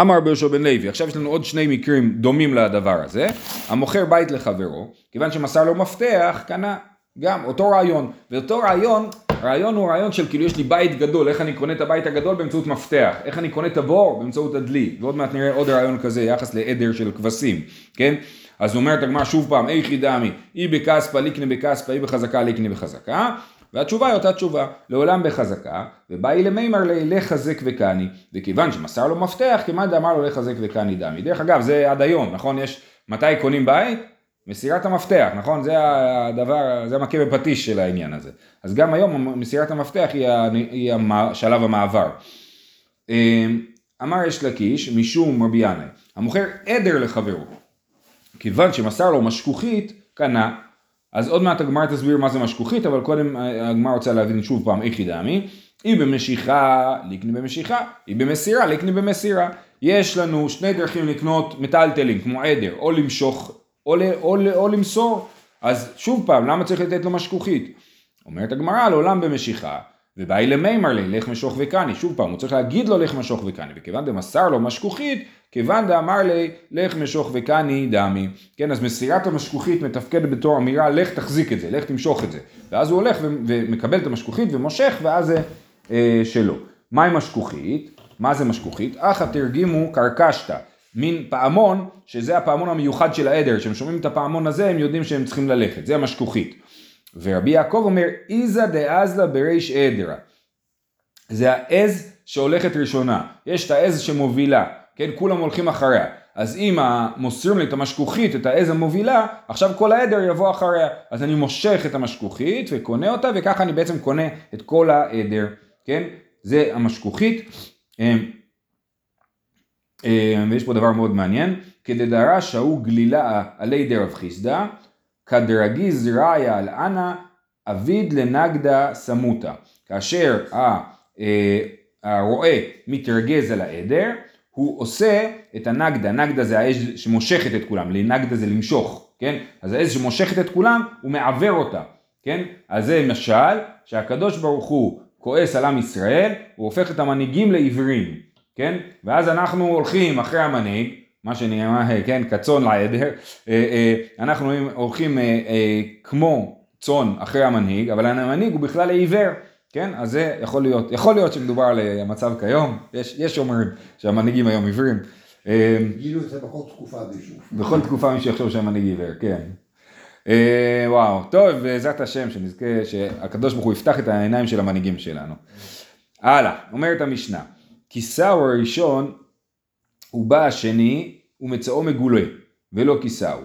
אמר 0.00 0.16
רבי 0.16 0.28
יהושע 0.28 0.48
בן 0.48 0.62
לוי, 0.62 0.88
עכשיו 0.88 1.08
יש 1.08 1.16
לנו 1.16 1.30
עוד 1.30 1.44
שני 1.44 1.66
מקרים 1.66 2.12
דומים 2.20 2.54
לדבר 2.54 3.02
הזה, 3.04 3.26
המוכר 3.68 4.04
בית 4.04 4.30
לחברו, 4.30 4.92
כיוון 5.12 5.32
שמסר 5.32 5.64
לו 5.64 5.74
מפתח, 5.74 6.40
קנה 6.46 6.76
גם 7.20 7.44
אותו 7.44 7.70
רעיון, 7.70 8.12
ואותו 8.30 8.58
רעיון, 8.58 9.08
הרעיון 9.28 9.74
הוא 9.74 9.88
רעיון 9.88 10.12
של 10.12 10.28
כאילו 10.28 10.44
יש 10.44 10.56
לי 10.56 10.62
בית 10.62 10.98
גדול, 10.98 11.28
איך 11.28 11.40
אני 11.40 11.52
קונה 11.52 11.72
את 11.72 11.80
הבית 11.80 12.06
הגדול 12.06 12.34
באמצעות 12.34 12.66
מפתח, 12.66 13.16
איך 13.24 13.38
אני 13.38 13.48
קונה 13.48 13.66
את 13.66 13.76
הבור 13.76 14.18
באמצעות 14.18 14.54
הדלי, 14.54 14.96
ועוד 15.00 15.16
מעט 15.16 15.34
נראה 15.34 15.54
עוד 15.54 15.68
רעיון 15.68 15.98
כזה 15.98 16.22
יחס 16.22 16.54
לעדר 16.54 16.92
של 16.92 17.10
כבשים, 17.12 17.60
כן? 17.96 18.14
אז 18.58 18.76
אומרת 18.76 19.02
הגמרא 19.02 19.24
שוב 19.24 19.46
פעם, 19.48 19.68
איכי 19.68 19.96
דמי, 19.96 20.32
אי 20.54 20.68
בכספא 20.68 21.18
ליקנה 21.18 21.46
בכספא, 21.46 21.92
אי 21.92 22.00
בחזקה 22.00 22.42
ליקנה 22.42 22.68
בחזקה, 22.68 23.34
והתשובה 23.74 24.06
היא 24.06 24.14
אותה 24.14 24.32
תשובה, 24.32 24.66
לעולם 24.90 25.22
בחזקה, 25.22 25.84
ובאי 26.10 26.42
למימר 26.42 26.80
לי 26.80 27.04
לחזק 27.04 27.60
וקני, 27.64 28.08
וכיוון 28.34 28.72
שמסר 28.72 29.06
לו 29.06 29.16
מפתח, 29.16 29.60
כמעט 29.66 29.90
דאמר 29.90 30.16
לו 30.16 30.22
לחזק 30.22 30.54
וקני 30.60 30.94
דמי. 30.94 31.22
דרך 31.22 31.40
אגב, 31.40 31.60
זה 31.60 31.90
עד 31.90 32.02
היום, 32.02 32.34
נכון? 32.34 32.58
יש, 32.58 32.82
מתי 33.08 33.26
קונים 33.40 33.66
בית? 33.66 34.17
מסירת 34.48 34.86
המפתח, 34.86 35.28
נכון? 35.36 35.62
זה 35.62 35.74
הדבר, 35.78 36.88
זה 36.88 36.96
המכה 36.96 37.24
בפטיש 37.24 37.66
של 37.66 37.78
העניין 37.78 38.12
הזה. 38.12 38.30
אז 38.62 38.74
גם 38.74 38.94
היום 38.94 39.40
מסירת 39.40 39.70
המפתח 39.70 40.08
היא, 40.12 40.28
היא 40.70 40.92
שלב 41.32 41.62
המעבר. 41.62 42.10
אמ, 43.08 43.60
אמר 44.02 44.26
יש 44.26 44.44
לקיש, 44.44 44.88
משום 44.88 45.42
רבי 45.42 45.58
ינאי, 45.58 45.86
המוכר 46.16 46.44
עדר 46.66 46.98
לחברו, 46.98 47.44
כיוון 48.38 48.72
שמסר 48.72 49.10
לו 49.10 49.22
משכוכית, 49.22 49.92
קנה. 50.14 50.56
אז 51.12 51.28
עוד 51.28 51.42
מעט 51.42 51.60
הגמרא 51.60 51.86
תסביר 51.86 52.16
מה 52.16 52.28
זה 52.28 52.38
משכוכית, 52.38 52.86
אבל 52.86 53.00
קודם 53.00 53.36
הגמרא 53.36 53.94
רוצה 53.94 54.12
להבין 54.12 54.42
שוב 54.42 54.64
פעם 54.64 54.82
איך 54.82 55.00
ידעמי. 55.00 55.48
היא 55.84 56.00
במשיכה, 56.00 56.96
ליקני 57.08 57.32
במשיכה, 57.32 57.78
היא 58.06 58.16
במסירה, 58.16 58.66
ליקני 58.66 58.92
במסירה. 58.92 59.50
יש 59.82 60.18
לנו 60.18 60.48
שני 60.48 60.72
דרכים 60.72 61.08
לקנות 61.08 61.60
מטלטלים, 61.60 62.20
כמו 62.20 62.42
עדר, 62.42 62.74
או 62.78 62.92
למשוך, 62.92 63.58
או, 63.88 63.96
ל, 63.96 64.02
או, 64.22 64.36
ל, 64.36 64.48
או 64.54 64.68
למסור. 64.68 65.28
אז 65.62 65.92
שוב 65.96 66.26
פעם, 66.26 66.46
למה 66.46 66.64
צריך 66.64 66.80
לתת 66.80 67.04
לו 67.04 67.10
משכוכית? 67.10 67.78
אומרת 68.26 68.52
הגמרא, 68.52 68.88
לעולם 68.88 69.20
במשיכה, 69.20 69.78
ובאי 70.16 70.46
למימר 70.46 70.92
לי, 70.92 71.08
לך 71.08 71.28
משוך 71.28 71.54
וקני, 71.58 71.94
שוב 71.94 72.16
פעם, 72.16 72.30
הוא 72.30 72.38
צריך 72.38 72.52
להגיד 72.52 72.88
לו 72.88 72.98
לך 72.98 73.14
משוך 73.14 73.42
וקני, 73.46 73.72
וכיוון 73.76 74.04
דמסר 74.04 74.48
לו 74.48 74.60
משכוכית, 74.60 75.28
כיוון 75.52 75.86
דאמר 75.86 76.22
לי, 76.22 76.50
לך 76.70 76.96
משוך 76.96 77.30
וקני 77.32 77.86
דמי. 77.86 78.28
כן, 78.56 78.70
אז 78.70 78.82
מסירת 78.82 79.26
המשכוכית 79.26 79.82
מתפקדת 79.82 80.30
בתור 80.30 80.56
אמירה, 80.58 80.90
לך 80.90 81.10
תחזיק 81.10 81.52
את 81.52 81.60
זה, 81.60 81.70
לך 81.70 81.84
תמשוך 81.84 82.24
את 82.24 82.32
זה. 82.32 82.38
ואז 82.70 82.90
הוא 82.90 82.96
הולך 83.00 83.16
ומקבל 83.22 83.98
את 83.98 84.06
המשכוכית 84.06 84.48
ומושך, 84.52 84.94
ואז 85.02 85.26
זה 85.26 85.42
אה, 85.90 86.20
שלו. 86.24 86.54
מהי 86.92 87.10
משכוכית? 87.12 88.00
מה 88.18 88.34
זה 88.34 88.44
משכוכית? 88.44 88.96
אחא 88.98 89.24
תרגימו 89.32 89.92
קרקשתא. 89.92 90.56
מין 90.98 91.26
פעמון, 91.28 91.88
שזה 92.06 92.38
הפעמון 92.38 92.68
המיוחד 92.68 93.14
של 93.14 93.28
העדר, 93.28 93.58
כשהם 93.58 93.74
שומעים 93.74 93.98
את 93.98 94.04
הפעמון 94.04 94.46
הזה, 94.46 94.70
הם 94.70 94.78
יודעים 94.78 95.04
שהם 95.04 95.24
צריכים 95.24 95.48
ללכת, 95.48 95.86
זה 95.86 95.94
המשכוכית. 95.94 96.62
ורבי 97.16 97.50
יעקב 97.50 97.82
אומר, 97.84 98.06
איזה 98.30 98.66
דאזלה 98.66 99.26
בריש 99.26 99.70
עדרה. 99.70 100.14
זה 101.28 101.52
העז 101.52 102.12
שהולכת 102.26 102.76
ראשונה. 102.76 103.26
יש 103.46 103.66
את 103.66 103.70
העז 103.70 104.00
שמובילה, 104.00 104.66
כן? 104.96 105.10
כולם 105.14 105.38
הולכים 105.38 105.68
אחריה. 105.68 106.06
אז 106.34 106.56
אם 106.56 106.78
מוסרים 107.16 107.58
לי 107.58 107.64
את 107.64 107.72
המשכוכית, 107.72 108.36
את 108.36 108.46
העז 108.46 108.70
המובילה, 108.70 109.26
עכשיו 109.48 109.70
כל 109.76 109.92
העדר 109.92 110.20
יבוא 110.30 110.50
אחריה. 110.50 110.88
אז 111.10 111.22
אני 111.22 111.34
מושך 111.34 111.86
את 111.86 111.94
המשכוכית 111.94 112.70
וקונה 112.72 113.10
אותה, 113.10 113.30
וככה 113.34 113.62
אני 113.62 113.72
בעצם 113.72 113.98
קונה 113.98 114.26
את 114.54 114.62
כל 114.62 114.90
העדר, 114.90 115.46
כן? 115.84 116.02
זה 116.42 116.70
המשכוכית. 116.74 117.50
אמ, 120.04 120.48
ויש 120.50 120.64
פה 120.64 120.74
דבר 120.74 120.92
מאוד 120.92 121.14
מעניין. 121.14 121.54
כדדרש 121.84 122.54
ההוא 122.54 122.84
גלילה 122.84 123.44
עלי 123.58 123.86
דרב 123.86 124.14
חיסדא, 124.14 124.66
כדרגיז 125.26 126.08
ראיה 126.08 126.58
על 126.58 126.68
אנא, 126.68 127.12
אביד 127.66 128.12
לנגדה 128.12 128.94
סמוטה. 128.94 129.54
כאשר 129.86 130.44
אה, 130.52 130.80
הרועה 132.02 132.56
מתרגז 132.86 133.50
על 133.50 133.60
העדר, 133.60 134.10
הוא 134.50 134.80
עושה 134.80 135.30
את 135.56 135.66
הנגדה, 135.66 136.12
נגדה 136.12 136.44
זה 136.44 136.58
העז 136.58 136.76
שמושכת 136.96 137.54
את 137.54 137.68
כולם, 137.68 137.90
לנגדה 137.90 138.36
זה 138.36 138.46
למשוך, 138.46 139.10
כן? 139.18 139.38
אז 139.62 139.72
העז 139.72 139.92
שמושכת 139.92 140.38
את 140.38 140.50
כולם, 140.50 140.82
הוא 141.02 141.10
מעוור 141.10 141.50
אותה, 141.50 141.82
כן? 142.22 142.44
אז 142.68 142.86
זה 142.86 143.06
משל 143.08 143.58
שהקדוש 143.84 144.38
ברוך 144.38 144.68
הוא 144.68 145.00
כועס 145.18 145.56
על 145.56 145.64
עם 145.64 145.78
ישראל, 145.78 146.32
הוא 146.56 146.64
הופך 146.64 146.90
את 146.90 146.98
המנהיגים 146.98 147.52
לעיוורים, 147.52 148.14
כן? 148.58 148.78
ואז 149.04 149.28
אנחנו 149.28 149.66
הולכים 149.66 150.18
אחרי 150.18 150.40
המנהיג, 150.40 150.94
מה 151.24 151.34
שנאמר, 151.34 151.82
כן, 152.06 152.22
כצאן 152.30 152.62
לעדר, 152.62 153.08
אה, 153.48 153.54
אה, 153.54 153.94
אנחנו 154.18 154.52
הולכים 154.74 155.18
אה, 155.18 155.22
אה, 155.22 155.80
כמו 156.04 156.58
צאן 156.80 157.14
אחרי 157.18 157.44
המנהיג, 157.44 157.90
אבל 157.90 158.06
המנהיג 158.06 158.52
הוא 158.52 158.60
בכלל 158.60 158.90
עיוור, 158.90 159.28
כן? 159.72 159.90
אז 159.96 160.10
זה 160.10 160.36
יכול 160.42 160.62
להיות, 160.62 160.92
יכול 160.92 161.14
להיות 161.14 161.32
שמדובר 161.32 161.62
על 161.62 161.78
המצב 161.78 162.32
כיום, 162.40 162.78
יש, 162.94 163.14
יש 163.18 163.38
אומרים 163.38 163.68
שהמנהיגים 163.98 164.46
היום 164.46 164.66
עיוורים, 164.66 164.98
אה, 165.46 165.78
גילו 165.98 166.20
את 166.20 166.30
זה 166.30 166.38
בכל 166.38 166.62
תקופה 166.68 167.04
ביישוב. 167.04 167.38
בכל 167.52 167.80
תקופה 167.80 168.14
מישהו 168.14 168.30
יחשוב 168.30 168.50
שהמנהיג 168.50 168.84
עיוור, 168.84 169.14
כן. 169.20 169.40
אה, 170.28 170.84
וואו, 170.88 171.24
טוב, 171.30 171.50
בעזרת 171.50 172.00
השם, 172.00 172.30
שנזכה, 172.30 172.84
שהקדוש 172.84 173.52
ברוך 173.52 173.64
הוא 173.64 173.72
יפתח 173.72 173.98
את 173.98 174.08
העיניים 174.08 174.46
של 174.46 174.60
המנהיגים 174.60 174.98
שלנו. 174.98 175.34
הלאה, 176.22 176.56
אומרת 176.72 177.00
המשנה, 177.00 177.40
כיסאו 177.90 178.50
הראשון 178.50 179.12
הוא 180.10 180.26
בא 180.26 180.46
השני 180.46 181.18
ומצאו 181.40 181.82
מגולה, 181.82 182.22
ולא 182.72 182.98
כיסאו. 183.02 183.38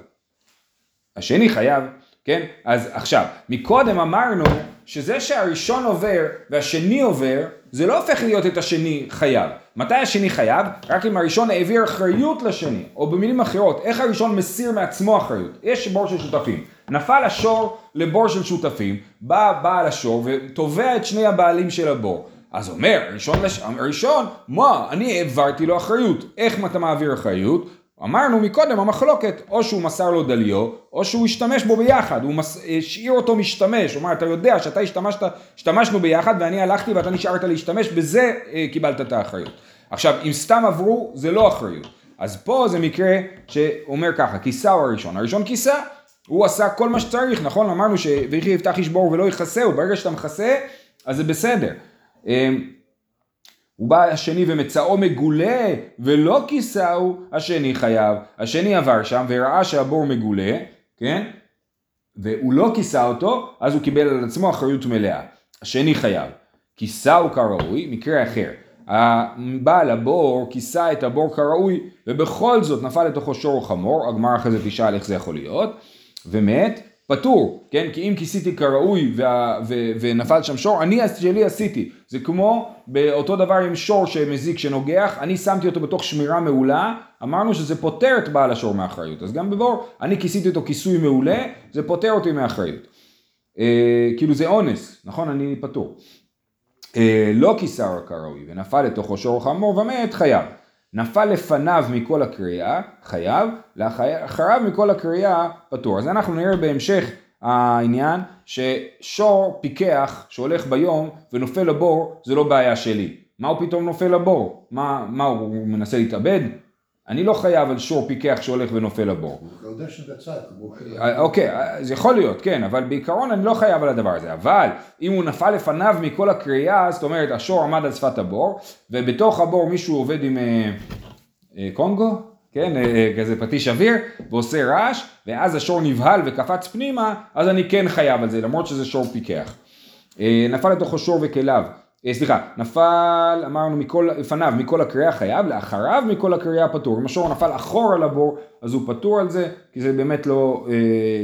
השני 1.15 1.50
חייב, 1.50 1.83
כן? 2.25 2.45
אז 2.65 2.89
עכשיו, 2.93 3.25
מקודם 3.50 4.00
אמרנו 4.00 4.43
שזה 4.85 5.19
שהראשון 5.19 5.83
עובר 5.83 6.21
והשני 6.50 7.01
עובר, 7.01 7.47
זה 7.71 7.88
לא 7.88 7.97
הופך 7.97 8.23
להיות 8.23 8.45
את 8.45 8.57
השני 8.57 9.05
חייב. 9.09 9.50
מתי 9.75 9.95
השני 9.95 10.29
חייב? 10.29 10.65
רק 10.89 11.05
אם 11.05 11.17
הראשון 11.17 11.51
העביר 11.51 11.83
אחריות 11.83 12.41
לשני, 12.41 12.83
או 12.95 13.07
במילים 13.07 13.39
אחרות, 13.39 13.81
איך 13.83 14.00
הראשון 14.00 14.35
מסיר 14.35 14.71
מעצמו 14.71 15.17
אחריות. 15.17 15.51
יש 15.63 15.88
בור 15.88 16.07
של 16.07 16.17
שותפים. 16.17 16.63
נפל 16.89 17.23
השור 17.25 17.77
לבור 17.95 18.27
של 18.27 18.43
שותפים, 18.43 18.97
בא 19.21 19.59
בעל 19.63 19.85
השור 19.85 20.23
ותובע 20.25 20.95
את 20.95 21.05
שני 21.05 21.25
הבעלים 21.25 21.69
של 21.69 21.88
הבור. 21.88 22.29
אז 22.53 22.69
אומר, 22.69 23.01
ראשון, 23.13 23.41
לש... 23.41 23.60
ראשון, 23.79 24.25
מה, 24.48 24.88
אני 24.91 25.19
העברתי 25.19 25.65
לו 25.65 25.77
אחריות. 25.77 26.25
איך 26.38 26.65
אתה 26.65 26.79
מעביר 26.79 27.13
אחריות? 27.13 27.69
אמרנו 28.03 28.39
מקודם 28.39 28.79
המחלוקת, 28.79 29.41
או 29.50 29.63
שהוא 29.63 29.81
מסר 29.81 30.12
לו 30.12 30.24
דליו, 30.24 30.69
או 30.93 31.05
שהוא 31.05 31.25
השתמש 31.25 31.63
בו 31.63 31.75
ביחד, 31.75 32.24
הוא 32.24 32.33
מס... 32.33 32.63
השאיר 32.77 33.12
אותו 33.12 33.36
משתמש, 33.36 33.98
אמר, 33.98 34.13
אתה 34.13 34.25
יודע 34.25 34.60
שאתה 34.60 34.79
השתמשת, 34.79 35.19
השתמשנו 35.55 36.00
ביחד 36.00 36.36
ואני 36.39 36.62
הלכתי 36.62 36.93
ואתה 36.93 37.10
נשארת 37.10 37.43
להשתמש, 37.43 37.88
בזה 37.88 38.33
אה, 38.53 38.65
קיבלת 38.72 39.01
את 39.01 39.13
האחריות. 39.13 39.53
עכשיו, 39.89 40.15
אם 40.24 40.33
סתם 40.33 40.63
עברו, 40.67 41.12
זה 41.15 41.31
לא 41.31 41.48
אחריות. 41.48 41.88
אז 42.17 42.43
פה 42.43 42.65
זה 42.67 42.79
מקרה 42.79 43.17
שאומר 43.48 44.10
ככה, 44.17 44.39
כיסה 44.39 44.72
הוא 44.72 44.83
הראשון, 44.83 45.17
הראשון 45.17 45.43
כיסה, 45.43 45.75
הוא 46.27 46.45
עשה 46.45 46.69
כל 46.69 46.89
מה 46.89 47.00
שצריך, 47.00 47.43
נכון? 47.43 47.69
אמרנו 47.69 47.98
שויחי 47.98 48.50
יפתח 48.50 48.77
ישבור 48.77 49.12
ולא 49.12 49.27
יכסהו, 49.27 49.72
ברגע 49.72 49.95
שאתה 49.95 50.10
מכסה, 50.10 50.55
אז 51.05 51.17
זה 51.17 51.24
בסדר. 51.24 51.72
אמ, 52.27 52.70
הוא 53.75 53.89
בא 53.89 54.03
השני 54.03 54.46
ומצאו 54.48 54.98
מגולה 54.98 55.74
ולא 56.00 56.44
כיסהו, 56.48 57.18
השני 57.32 57.75
חייב. 57.75 58.18
השני 58.38 58.75
עבר 58.75 59.03
שם 59.03 59.25
וראה 59.27 59.63
שהבור 59.63 60.06
מגולה, 60.06 60.58
כן? 60.98 61.27
והוא 62.15 62.53
לא 62.53 62.72
כיסה 62.75 63.08
אותו, 63.08 63.50
אז 63.60 63.74
הוא 63.74 63.82
קיבל 63.82 64.08
על 64.08 64.24
עצמו 64.24 64.50
אחריות 64.50 64.86
מלאה. 64.86 65.22
השני 65.62 65.96
חייב. 65.96 66.32
כיסהו 66.75 67.32
כראוי, 67.32 67.88
מקרה 67.92 68.24
אחר. 68.24 68.51
הבעל 68.88 69.89
הבור 69.89 70.48
כיסה 70.51 70.92
את 70.92 71.03
הבור 71.03 71.36
כראוי 71.36 71.89
ובכל 72.08 72.63
זאת 72.63 72.84
נפל 72.84 73.03
לתוכו 73.03 73.34
שור 73.34 73.68
חמור, 73.68 74.10
הגמר 74.10 74.36
אחרי 74.36 74.51
זה 74.51 74.65
תשאל 74.65 74.94
איך 74.94 75.06
זה 75.06 75.15
יכול 75.15 75.36
להיות, 75.36 75.70
ומת, 76.25 76.82
פטור, 77.15 77.67
כן? 77.72 77.89
כי 77.93 78.10
אם 78.10 78.15
כיסיתי 78.15 78.55
כראוי 78.55 79.13
וה, 79.15 79.60
ו, 79.67 79.91
ונפל 80.00 80.43
שם 80.43 80.58
שור, 80.58 80.84
אני 80.84 81.00
שלי 81.20 81.43
עשיתי. 81.43 81.91
זה 82.08 82.20
כמו 82.20 82.75
באותו 82.88 83.36
דבר 83.36 83.53
עם 83.53 83.75
שור 83.75 84.05
שמזיק 84.05 84.58
שנוגח, 84.58 85.17
אני 85.22 85.38
שמתי 85.38 85.67
אותו 85.67 85.79
בתוך 85.79 86.03
שמירה 86.03 86.39
מעולה, 86.39 86.96
אמרנו 87.24 87.53
שזה 87.53 87.82
פוטר 87.82 88.15
את 88.17 88.29
בעל 88.29 88.51
השור 88.51 88.74
מאחריות. 88.74 89.24
אז 89.24 89.34
גם 89.34 89.50
בבור, 89.50 89.88
אני 90.01 90.20
כיסיתי 90.20 90.50
אותו 90.50 90.62
כיסוי 90.65 90.98
מעולה, 90.98 91.43
זה 91.72 91.84
פוטר 91.88 92.12
אותי 92.12 92.32
מאחריות. 92.32 92.88
אה, 93.60 94.10
כאילו 94.17 94.34
זה 94.34 94.48
אונס, 94.48 95.01
נכון? 95.05 95.29
אני 95.29 95.55
פטור. 95.62 95.98
אה, 96.98 97.32
לא 97.34 97.55
כיסה 97.60 97.88
כראוי 98.08 98.46
ונפל 98.48 98.82
לתוכו 98.82 99.17
שור 99.17 99.43
חמור 99.43 99.77
ומת, 99.77 100.13
חייב. 100.13 100.46
נפל 100.93 101.25
לפניו 101.25 101.85
מכל 101.91 102.21
הקריאה, 102.21 102.81
חייב, 103.03 103.50
לאחריו 103.75 104.62
מכל 104.67 104.89
הקריאה, 104.89 105.50
פטור. 105.69 106.00
אז 106.00 106.07
אנחנו 106.07 106.33
נראה 106.33 106.55
בהמשך 106.57 107.12
העניין 107.41 108.21
ששור 108.45 109.59
פיקח 109.62 110.25
שהולך 110.29 110.67
ביום 110.67 111.09
ונופל 111.33 111.63
לבור, 111.63 112.21
זה 112.25 112.35
לא 112.35 112.43
בעיה 112.43 112.75
שלי. 112.75 113.15
מה 113.39 113.47
הוא 113.47 113.67
פתאום 113.67 113.85
נופל 113.85 114.07
לבור? 114.07 114.67
מה, 114.71 115.05
מה 115.09 115.23
הוא 115.23 115.67
מנסה 115.67 115.97
להתאבד? 115.97 116.39
אני 117.10 117.24
לא 117.24 117.33
חייב 117.33 117.69
על 117.69 117.79
שור 117.79 118.07
פיקח 118.07 118.38
שהולך 118.41 118.69
ונופל 118.74 119.03
לבור. 119.03 119.39
הוא 119.62 119.72
יודע 119.72 119.89
שבצד, 119.89 120.38
כמו 120.57 120.75
ש... 120.75 120.98
אה, 121.00 121.19
אוקיי, 121.19 121.50
זה 121.81 121.93
יכול 121.93 122.15
להיות, 122.15 122.41
כן, 122.41 122.63
אבל 122.63 122.83
בעיקרון 122.83 123.31
אני 123.31 123.45
לא 123.45 123.53
חייב 123.53 123.83
על 123.83 123.89
הדבר 123.89 124.10
הזה. 124.10 124.33
אבל 124.33 124.67
אם 125.01 125.12
הוא 125.12 125.24
נפל 125.24 125.51
לפניו 125.51 125.95
מכל 126.01 126.29
הקריאה, 126.29 126.91
זאת 126.91 127.03
אומרת 127.03 127.31
השור 127.31 127.63
עמד 127.63 127.86
על 127.86 127.91
שפת 127.91 128.17
הבור, 128.17 128.60
ובתוך 128.91 129.39
הבור 129.39 129.69
מישהו 129.69 129.98
עובד 129.98 130.24
עם 130.24 130.38
אה, 130.38 130.72
אה, 131.57 131.69
קונגו, 131.74 132.22
כן, 132.53 132.77
אה, 132.77 132.81
אה, 132.81 133.13
כזה 133.17 133.39
פטיש 133.39 133.67
אוויר, 133.67 133.95
ועושה 134.29 134.65
רעש, 134.65 135.03
ואז 135.27 135.55
השור 135.55 135.81
נבהל 135.81 136.22
וקפץ 136.25 136.67
פנימה, 136.67 137.13
אז 137.36 137.48
אני 137.48 137.69
כן 137.69 137.88
חייב 137.88 138.24
על 138.24 138.29
זה, 138.29 138.41
למרות 138.41 138.67
שזה 138.67 138.86
שור 138.86 139.05
פיקח. 139.05 139.55
אה, 140.19 140.48
נפל 140.50 140.69
לתוכו 140.69 140.98
שור 140.98 141.19
וכליו. 141.22 141.63
אה, 142.05 142.13
סליחה, 142.13 142.41
נפל, 142.57 143.43
אמרנו, 143.45 143.77
מכל, 143.77 144.10
לפניו, 144.17 144.53
מכל 144.57 144.81
הקריאה 144.81 145.12
חייב, 145.12 145.45
לאחריו 145.45 146.03
מכל 146.07 146.33
הקריאה 146.33 146.69
פטור. 146.69 147.00
אם 147.00 147.05
השור 147.05 147.29
נפל 147.29 147.51
אחורה 147.55 147.98
לבור, 147.98 148.38
אז 148.62 148.74
הוא 148.74 148.81
פטור 148.88 149.19
על 149.19 149.29
זה, 149.29 149.50
כי 149.74 149.81
זה 149.81 149.93
באמת 149.93 150.27
לא, 150.27 150.67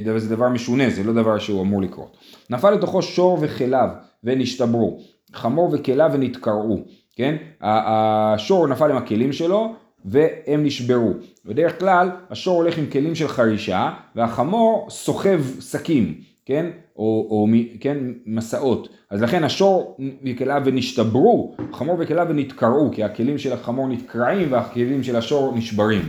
אה, 0.05 0.19
זה 0.19 0.35
דבר 0.35 0.49
משונה, 0.49 0.89
זה 0.89 1.03
לא 1.03 1.13
דבר 1.13 1.39
שהוא 1.39 1.61
אמור 1.61 1.81
לקרות. 1.81 2.17
נפל 2.49 2.71
לתוכו 2.71 3.01
שור 3.01 3.37
וכליו, 3.41 3.89
ונשתברו. 4.23 4.99
חמור 5.33 5.69
וכליו 5.73 6.09
ונתקרעו, 6.13 6.79
כן? 7.15 7.35
השור 7.61 8.67
נפל 8.67 8.91
עם 8.91 8.97
הכלים 8.97 9.33
שלו, 9.33 9.73
והם 10.05 10.63
נשברו. 10.63 11.13
בדרך 11.45 11.79
כלל, 11.79 12.09
השור 12.29 12.55
הולך 12.55 12.77
עם 12.77 12.85
כלים 12.85 13.15
של 13.15 13.27
חרישה, 13.27 13.89
והחמור 14.15 14.87
סוחב 14.89 15.41
שקים. 15.61 16.28
כן, 16.49 16.65
או, 16.97 17.27
או 17.29 17.47
כן, 17.79 17.97
מסעות. 18.25 18.89
אז 19.09 19.21
לכן 19.21 19.43
השור 19.43 19.97
וכליו 20.25 20.61
ונשתברו, 20.65 21.55
חמור 21.73 21.95
וכליו 21.99 22.25
ונתקרעו, 22.29 22.89
כי 22.91 23.03
הכלים 23.03 23.37
של 23.37 23.53
החמור 23.53 23.87
נתקרעים 23.87 24.51
והכלים 24.51 25.03
של 25.03 25.15
השור 25.15 25.53
נשברים. 25.55 26.01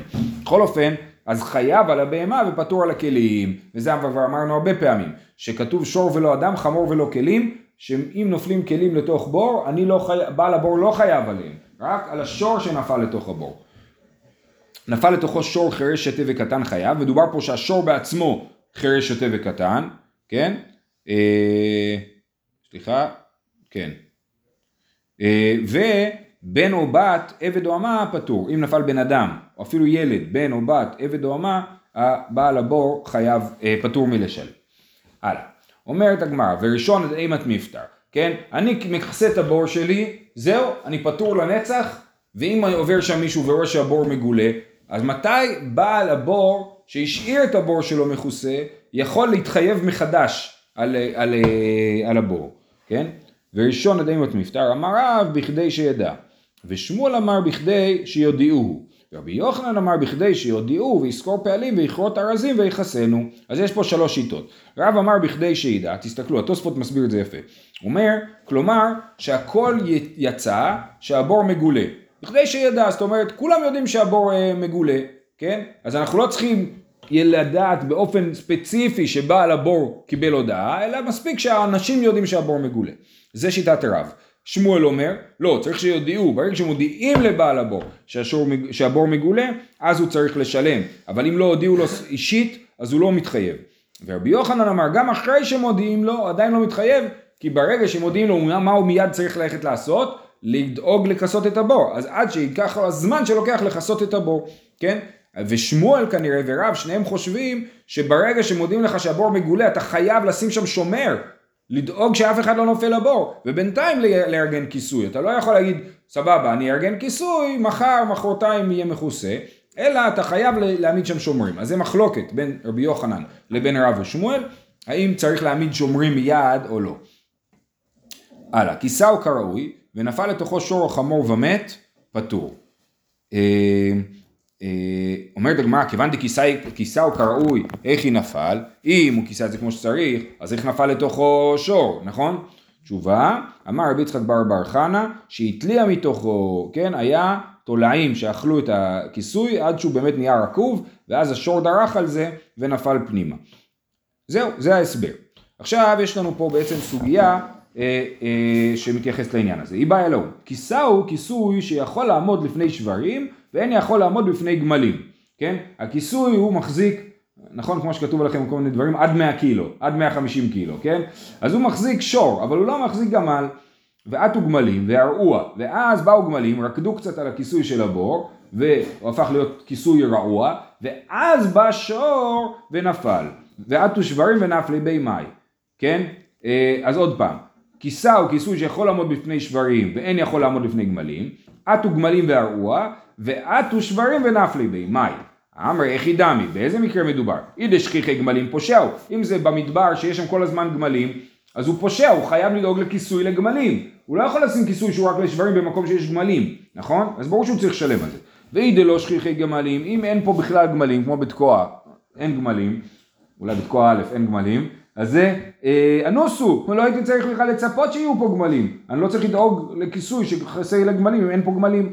בכל 0.42 0.60
אופן, 0.60 0.94
אז 1.26 1.42
חייב 1.42 1.90
על 1.90 2.00
הבהמה 2.00 2.42
ופטור 2.48 2.82
על 2.82 2.90
הכלים, 2.90 3.56
וזה 3.74 3.90
כבר 4.00 4.24
אמרנו 4.24 4.54
הרבה 4.54 4.74
פעמים, 4.74 5.12
שכתוב 5.36 5.84
שור 5.84 6.10
ולא 6.14 6.34
אדם, 6.34 6.56
חמור 6.56 6.88
ולא 6.88 7.10
כלים, 7.12 7.56
שאם 7.78 8.26
נופלים 8.30 8.62
כלים 8.62 8.96
לתוך 8.96 9.28
בור, 9.28 9.64
אני 9.68 9.84
לא 9.84 9.98
חי... 9.98 10.18
בעל 10.36 10.54
הבור 10.54 10.78
לא 10.78 10.90
חייב 10.90 11.28
עליהם, 11.28 11.54
רק 11.80 12.08
על 12.10 12.20
השור 12.20 12.58
שנפל 12.58 12.96
לתוך 12.96 13.28
הבור. 13.28 13.58
נפל 14.88 15.10
לתוכו 15.10 15.42
שור 15.42 15.74
חירש 15.74 16.08
שתה 16.08 16.22
וקטן 16.26 16.64
חייב, 16.64 16.98
מדובר 16.98 17.24
פה 17.32 17.40
שהשור 17.40 17.82
בעצמו 17.82 18.46
חירש 18.74 19.08
שוטה 19.08 19.26
וקטן, 19.32 19.88
כן? 20.30 20.56
אה, 21.08 21.96
סליחה, 22.70 23.08
כן. 23.70 23.90
אה, 25.20 25.54
ובן 25.62 26.72
או 26.72 26.92
בת, 26.92 27.32
עבד 27.40 27.66
או 27.66 27.76
אמה, 27.76 28.10
פטור. 28.12 28.50
אם 28.50 28.60
נפל 28.60 28.82
בן 28.82 28.98
אדם, 28.98 29.38
או 29.58 29.62
אפילו 29.62 29.86
ילד, 29.86 30.32
בן 30.32 30.52
או 30.52 30.66
בת, 30.66 30.96
עבד 30.98 31.24
או 31.24 31.34
אמה, 31.34 31.64
הבעל 31.94 32.58
הבור 32.58 33.04
חייב, 33.06 33.42
אה, 33.62 33.76
פטור 33.82 34.06
מלשלם. 34.06 34.52
הלאה. 35.22 35.42
אומרת 35.86 36.22
הגמרא, 36.22 36.56
וראשון 36.60 37.04
עד 37.04 37.12
אימת 37.12 37.46
מפטר, 37.46 37.80
כן? 38.12 38.32
אני 38.52 38.80
מכסה 38.90 39.28
את 39.32 39.38
הבור 39.38 39.66
שלי, 39.66 40.18
זהו, 40.34 40.70
אני 40.84 41.04
פטור 41.04 41.36
לנצח, 41.36 42.00
ואם 42.34 42.64
עובר 42.74 43.00
שם 43.00 43.20
מישהו 43.20 43.46
ורואה 43.46 43.66
שהבור 43.66 44.04
מגולה, 44.04 44.50
אז 44.88 45.02
מתי 45.02 45.28
בעל 45.74 46.08
הבור 46.08 46.79
שהשאיר 46.90 47.44
את 47.44 47.54
הבור 47.54 47.82
שלו 47.82 48.06
מכוסה, 48.06 48.62
יכול 48.92 49.28
להתחייב 49.28 49.84
מחדש 49.84 50.54
על, 50.74 50.96
על, 50.96 51.14
על, 51.14 51.34
על 52.06 52.16
הבור, 52.16 52.54
כן? 52.86 53.06
וראשון 53.54 54.00
עדיין 54.00 54.24
את 54.24 54.34
מפטר 54.34 54.72
אמר 54.72 54.88
רב 54.96 55.26
בכדי 55.34 55.70
שידע, 55.70 56.14
ושמואל 56.64 57.14
אמר 57.14 57.40
בכדי 57.40 58.02
שיודיעוהו, 58.04 58.86
ורבי 59.12 59.32
יוחנן 59.32 59.76
אמר 59.76 59.96
בכדי 59.96 60.34
שיודיעו 60.34 61.00
ויסקור 61.02 61.44
פעלים 61.44 61.78
ויכרות 61.78 62.18
ארזים 62.18 62.58
ויחסנו. 62.58 63.24
אז 63.48 63.60
יש 63.60 63.72
פה 63.72 63.84
שלוש 63.84 64.14
שיטות. 64.14 64.50
רב 64.78 64.96
אמר 64.96 65.18
בכדי 65.22 65.54
שידע, 65.54 65.96
תסתכלו, 65.96 66.38
התוספות 66.38 66.76
מסביר 66.76 67.04
את 67.04 67.10
זה 67.10 67.20
יפה. 67.20 67.38
הוא 67.82 67.90
אומר, 67.90 68.16
כלומר 68.44 68.86
שהכל 69.18 69.78
יצא 70.16 70.76
שהבור 71.00 71.44
מגולה. 71.44 71.84
בכדי 72.22 72.46
שידע, 72.46 72.90
זאת 72.90 73.00
אומרת, 73.00 73.32
כולם 73.32 73.60
יודעים 73.64 73.86
שהבור 73.86 74.32
אה, 74.32 74.54
מגולה, 74.54 74.98
כן? 75.40 75.60
אז 75.84 75.96
אנחנו 75.96 76.18
לא 76.18 76.26
צריכים 76.26 76.72
לדעת 77.10 77.84
באופן 77.84 78.34
ספציפי 78.34 79.06
שבעל 79.06 79.50
הבור 79.50 80.04
קיבל 80.06 80.32
הודעה, 80.32 80.84
אלא 80.84 81.02
מספיק 81.02 81.38
שהאנשים 81.38 82.02
יודעים 82.02 82.26
שהבור 82.26 82.58
מגולה. 82.58 82.92
זה 83.32 83.50
שיטת 83.50 83.84
רב. 83.84 84.12
שמואל 84.44 84.86
אומר, 84.86 85.14
לא, 85.40 85.58
צריך 85.62 85.80
שיודיעו, 85.80 86.32
ברגע 86.32 86.56
שמודיעים 86.56 87.20
לבעל 87.20 87.58
הבור 87.58 87.82
שהשור, 88.06 88.46
שהבור 88.70 89.06
מגולה, 89.06 89.50
אז 89.80 90.00
הוא 90.00 90.08
צריך 90.08 90.36
לשלם. 90.36 90.82
אבל 91.08 91.26
אם 91.26 91.38
לא 91.38 91.44
הודיעו 91.44 91.76
לו 91.76 91.84
אישית, 92.10 92.66
אז 92.78 92.92
הוא 92.92 93.00
לא 93.00 93.12
מתחייב. 93.12 93.56
ורבי 94.06 94.30
יוחנן 94.30 94.68
אמר, 94.68 94.86
גם 94.94 95.10
אחרי 95.10 95.44
שמודיעים 95.44 96.04
לו, 96.04 96.28
עדיין 96.28 96.52
לא 96.52 96.62
מתחייב, 96.62 97.04
כי 97.40 97.50
ברגע 97.50 97.88
שמודיעים 97.88 98.28
לו 98.28 98.38
מה 98.38 98.72
הוא 98.72 98.86
מיד 98.86 99.10
צריך 99.10 99.36
ללכת 99.36 99.64
לעשות, 99.64 100.18
לדאוג 100.42 101.08
לכסות 101.08 101.46
את 101.46 101.56
הבור, 101.56 101.92
אז 101.94 102.08
עד 102.10 102.32
שייקח 102.32 102.76
לו 102.76 102.86
הזמן 102.86 103.26
שלוקח 103.26 103.62
לכסות 103.62 104.02
את 104.02 104.14
הבור, 104.14 104.48
כן? 104.80 104.98
ושמואל 105.46 106.10
כנראה 106.10 106.40
ורב, 106.46 106.74
שניהם 106.74 107.04
חושבים 107.04 107.66
שברגע 107.86 108.42
שמודיעים 108.42 108.82
לך 108.82 109.00
שהבור 109.00 109.30
מגולה, 109.30 109.68
אתה 109.68 109.80
חייב 109.80 110.24
לשים 110.24 110.50
שם 110.50 110.66
שומר, 110.66 111.16
לדאוג 111.70 112.14
שאף 112.14 112.40
אחד 112.40 112.56
לא 112.56 112.66
נופל 112.66 112.96
לבור, 112.96 113.34
ובינתיים 113.46 114.00
לארגן 114.00 114.66
כיסוי. 114.66 115.06
אתה 115.06 115.20
לא 115.20 115.30
יכול 115.30 115.54
להגיד, 115.54 115.76
סבבה, 116.08 116.52
אני 116.52 116.70
ארגן 116.72 116.98
כיסוי, 116.98 117.58
מחר, 117.58 118.04
מחרתיים 118.10 118.72
יהיה 118.72 118.84
מכוסה, 118.84 119.38
אלא 119.78 120.00
אתה 120.08 120.22
חייב 120.22 120.54
להעמיד 120.58 121.06
שם 121.06 121.18
שומרים. 121.18 121.58
אז 121.58 121.68
זה 121.68 121.76
מחלוקת 121.76 122.32
בין 122.32 122.58
רבי 122.64 122.82
יוחנן 122.82 123.22
לבין 123.50 123.76
רב 123.76 123.98
ושמואל, 124.00 124.44
האם 124.86 125.14
צריך 125.14 125.42
להעמיד 125.42 125.74
שומרים 125.74 126.14
מיד 126.14 126.62
או 126.68 126.80
לא. 126.80 126.96
הלאה, 128.52 128.76
כיסהו 128.76 129.20
כראוי, 129.20 129.72
ונפל 129.94 130.26
לתוכו 130.26 130.60
שור 130.60 130.82
או 130.82 130.88
חמור 130.88 131.30
ומת, 131.30 131.72
פטור. 132.12 132.54
אה, 134.62 135.14
אומרת 135.36 135.58
הגמרא, 135.58 135.84
כיוון 135.84 136.10
דכיסהו 136.10 137.12
כראוי, 137.12 137.62
איך 137.84 138.04
היא 138.04 138.12
נפל? 138.12 138.58
אם 138.84 139.14
הוא 139.16 139.26
כיסה 139.26 139.46
את 139.46 139.52
זה 139.52 139.58
כמו 139.58 139.72
שצריך, 139.72 140.22
אז 140.40 140.52
איך 140.52 140.66
נפל 140.66 140.86
לתוכו 140.86 141.54
שור, 141.56 142.02
נכון? 142.04 142.44
תשובה, 142.84 143.40
אמר 143.68 143.84
רבי 143.90 144.02
יצחק 144.02 144.20
בר 144.20 144.44
בר 144.48 144.64
חנה, 144.64 145.12
שהתליע 145.28 145.84
מתוכו, 145.84 146.70
כן, 146.74 146.94
היה 146.94 147.38
תולעים 147.64 148.14
שאכלו 148.14 148.58
את 148.58 148.68
הכיסוי 148.72 149.60
עד 149.60 149.78
שהוא 149.78 149.92
באמת 149.92 150.14
נהיה 150.16 150.40
רקוב, 150.40 150.86
ואז 151.08 151.30
השור 151.30 151.60
דרך 151.60 151.96
על 151.96 152.06
זה 152.06 152.30
ונפל 152.58 152.98
פנימה. 153.06 153.36
זהו, 154.28 154.50
זה 154.58 154.76
ההסבר. 154.76 155.12
עכשיו 155.58 155.98
יש 156.00 156.16
לנו 156.16 156.34
פה 156.36 156.50
בעצם 156.52 156.76
סוגיה 156.76 157.40
שמתייחסת 158.76 159.34
לעניין 159.34 159.60
הזה. 159.60 159.74
היא 159.74 159.86
באה 159.86 160.06
אלוהו. 160.06 160.22
כיסה 160.44 160.82
הוא 160.82 161.08
כיסוי 161.08 161.62
שיכול 161.62 162.06
לעמוד 162.06 162.44
לפני 162.44 162.70
שברים 162.70 163.28
ואין 163.54 163.72
יכול 163.72 164.00
לעמוד 164.00 164.28
בפני 164.28 164.56
גמלים. 164.56 165.02
כן? 165.38 165.56
הכיסוי 165.78 166.36
הוא 166.36 166.52
מחזיק, 166.52 167.00
נכון 167.52 167.80
כמו 167.80 167.94
שכתוב 167.94 168.22
לכם 168.22 168.46
כל 168.46 168.58
מיני 168.58 168.70
דברים, 168.70 168.96
עד 168.96 169.16
100 169.16 169.32
קילו, 169.38 169.68
עד 169.80 169.96
150 169.96 170.48
קילו, 170.48 170.74
כן? 170.82 171.02
אז 171.40 171.54
הוא 171.54 171.62
מחזיק 171.62 172.00
שור, 172.00 172.44
אבל 172.44 172.58
הוא 172.58 172.66
לא 172.66 172.84
מחזיק 172.84 173.10
גמל. 173.10 173.44
ועטו 174.06 174.40
גמלים 174.40 174.84
והרעוע, 174.88 175.48
ואז 175.56 176.02
באו 176.02 176.22
גמלים, 176.22 176.64
רקדו 176.64 176.94
קצת 176.94 177.18
על 177.18 177.26
הכיסוי 177.26 177.64
של 177.64 177.82
הבור, 177.82 178.30
והוא 178.52 179.10
הפך 179.10 179.28
להיות 179.32 179.62
כיסוי 179.66 180.04
רעוע, 180.04 180.54
ואז 180.82 181.52
בא 181.52 181.72
שור 181.72 182.56
ונפל, 182.70 183.24
ועטו 183.68 184.02
שברים 184.02 184.36
ונפלי 184.40 184.80
בי 184.80 184.98
מי, 184.98 185.10
כן? 185.78 186.06
אה, 186.44 186.80
אז 186.84 186.96
עוד 186.96 187.18
פעם, 187.18 187.36
כיסה 187.80 188.14
הוא 188.14 188.30
כיסוי 188.30 188.58
שיכול 188.58 188.86
לעמוד 188.86 189.08
בפני 189.08 189.40
שברים 189.40 189.92
ואין 189.96 190.18
יכול 190.18 190.40
לעמוד 190.40 190.62
בפני 190.62 190.84
גמלים, 190.84 191.30
עטו 191.66 191.90
גמלים 191.90 192.24
והרעוע, 192.28 192.92
ועטו 193.18 193.82
שברים 193.82 194.22
ונפלי 194.24 194.66
בי 194.66 194.86
מי. 194.86 195.00
אמרי 195.56 195.92
איך 195.92 196.06
ידמי, 196.06 196.46
באיזה 196.52 196.78
מקרה 196.78 197.04
מדובר? 197.04 197.38
אידי 197.58 197.78
שכיחי 197.78 198.14
גמלים 198.14 198.48
פושעו, 198.50 198.88
אם 199.10 199.24
זה 199.24 199.38
במדבר 199.38 199.94
שיש 199.94 200.16
שם 200.16 200.26
כל 200.26 200.42
הזמן 200.42 200.70
גמלים, 200.74 201.12
אז 201.54 201.68
הוא 201.68 201.76
פושע, 201.80 202.10
הוא 202.10 202.24
חייב 202.24 202.52
לדאוג 202.52 202.78
לכיסוי 202.78 203.24
לגמלים. 203.24 203.86
הוא 204.06 204.16
לא 204.16 204.22
יכול 204.22 204.44
לשים 204.44 204.66
כיסוי 204.66 204.92
שהוא 204.92 205.08
רק 205.08 205.18
לשברים 205.18 205.54
במקום 205.54 205.86
שיש 205.86 206.10
גמלים, 206.10 206.54
נכון? 206.74 207.06
אז 207.18 207.28
ברור 207.28 207.44
שהוא 207.44 207.58
צריך 207.58 207.72
לשלם 207.72 208.04
על 208.04 208.10
זה. 208.10 208.18
ואי 208.52 208.72
דלא 208.72 208.98
שכיחי 208.98 209.34
גמלים, 209.34 209.84
אם 209.84 210.04
אין 210.04 210.24
פה 210.24 210.32
בכלל 210.32 210.66
גמלים, 210.66 211.04
כמו 211.04 211.16
בתקוע, 211.16 211.66
אין 212.18 212.36
גמלים, 212.36 212.80
אולי 213.40 213.54
בתקוע 213.54 213.90
א' 213.90 214.02
אין 214.12 214.26
גמלים, 214.26 214.68
אז 215.00 215.10
זה 215.10 215.36
אה, 215.64 216.02
אנוסו, 216.08 216.66
לא 216.68 216.82
הייתי 216.82 217.02
צריך 217.02 217.26
בכלל 217.26 217.50
לצפות 217.50 217.92
שיהיו 217.92 218.14
פה 218.18 218.34
גמלים, 218.34 218.76
אני 218.90 219.00
לא 219.00 219.08
צריך 219.08 219.24
לדאוג 219.24 219.74
לכיסוי 219.78 220.26
שחסר 220.26 220.84
לגמלים 220.84 221.24
אם 221.24 221.30
אין 221.30 221.42
פה 221.42 221.50
גמלים. 221.50 221.92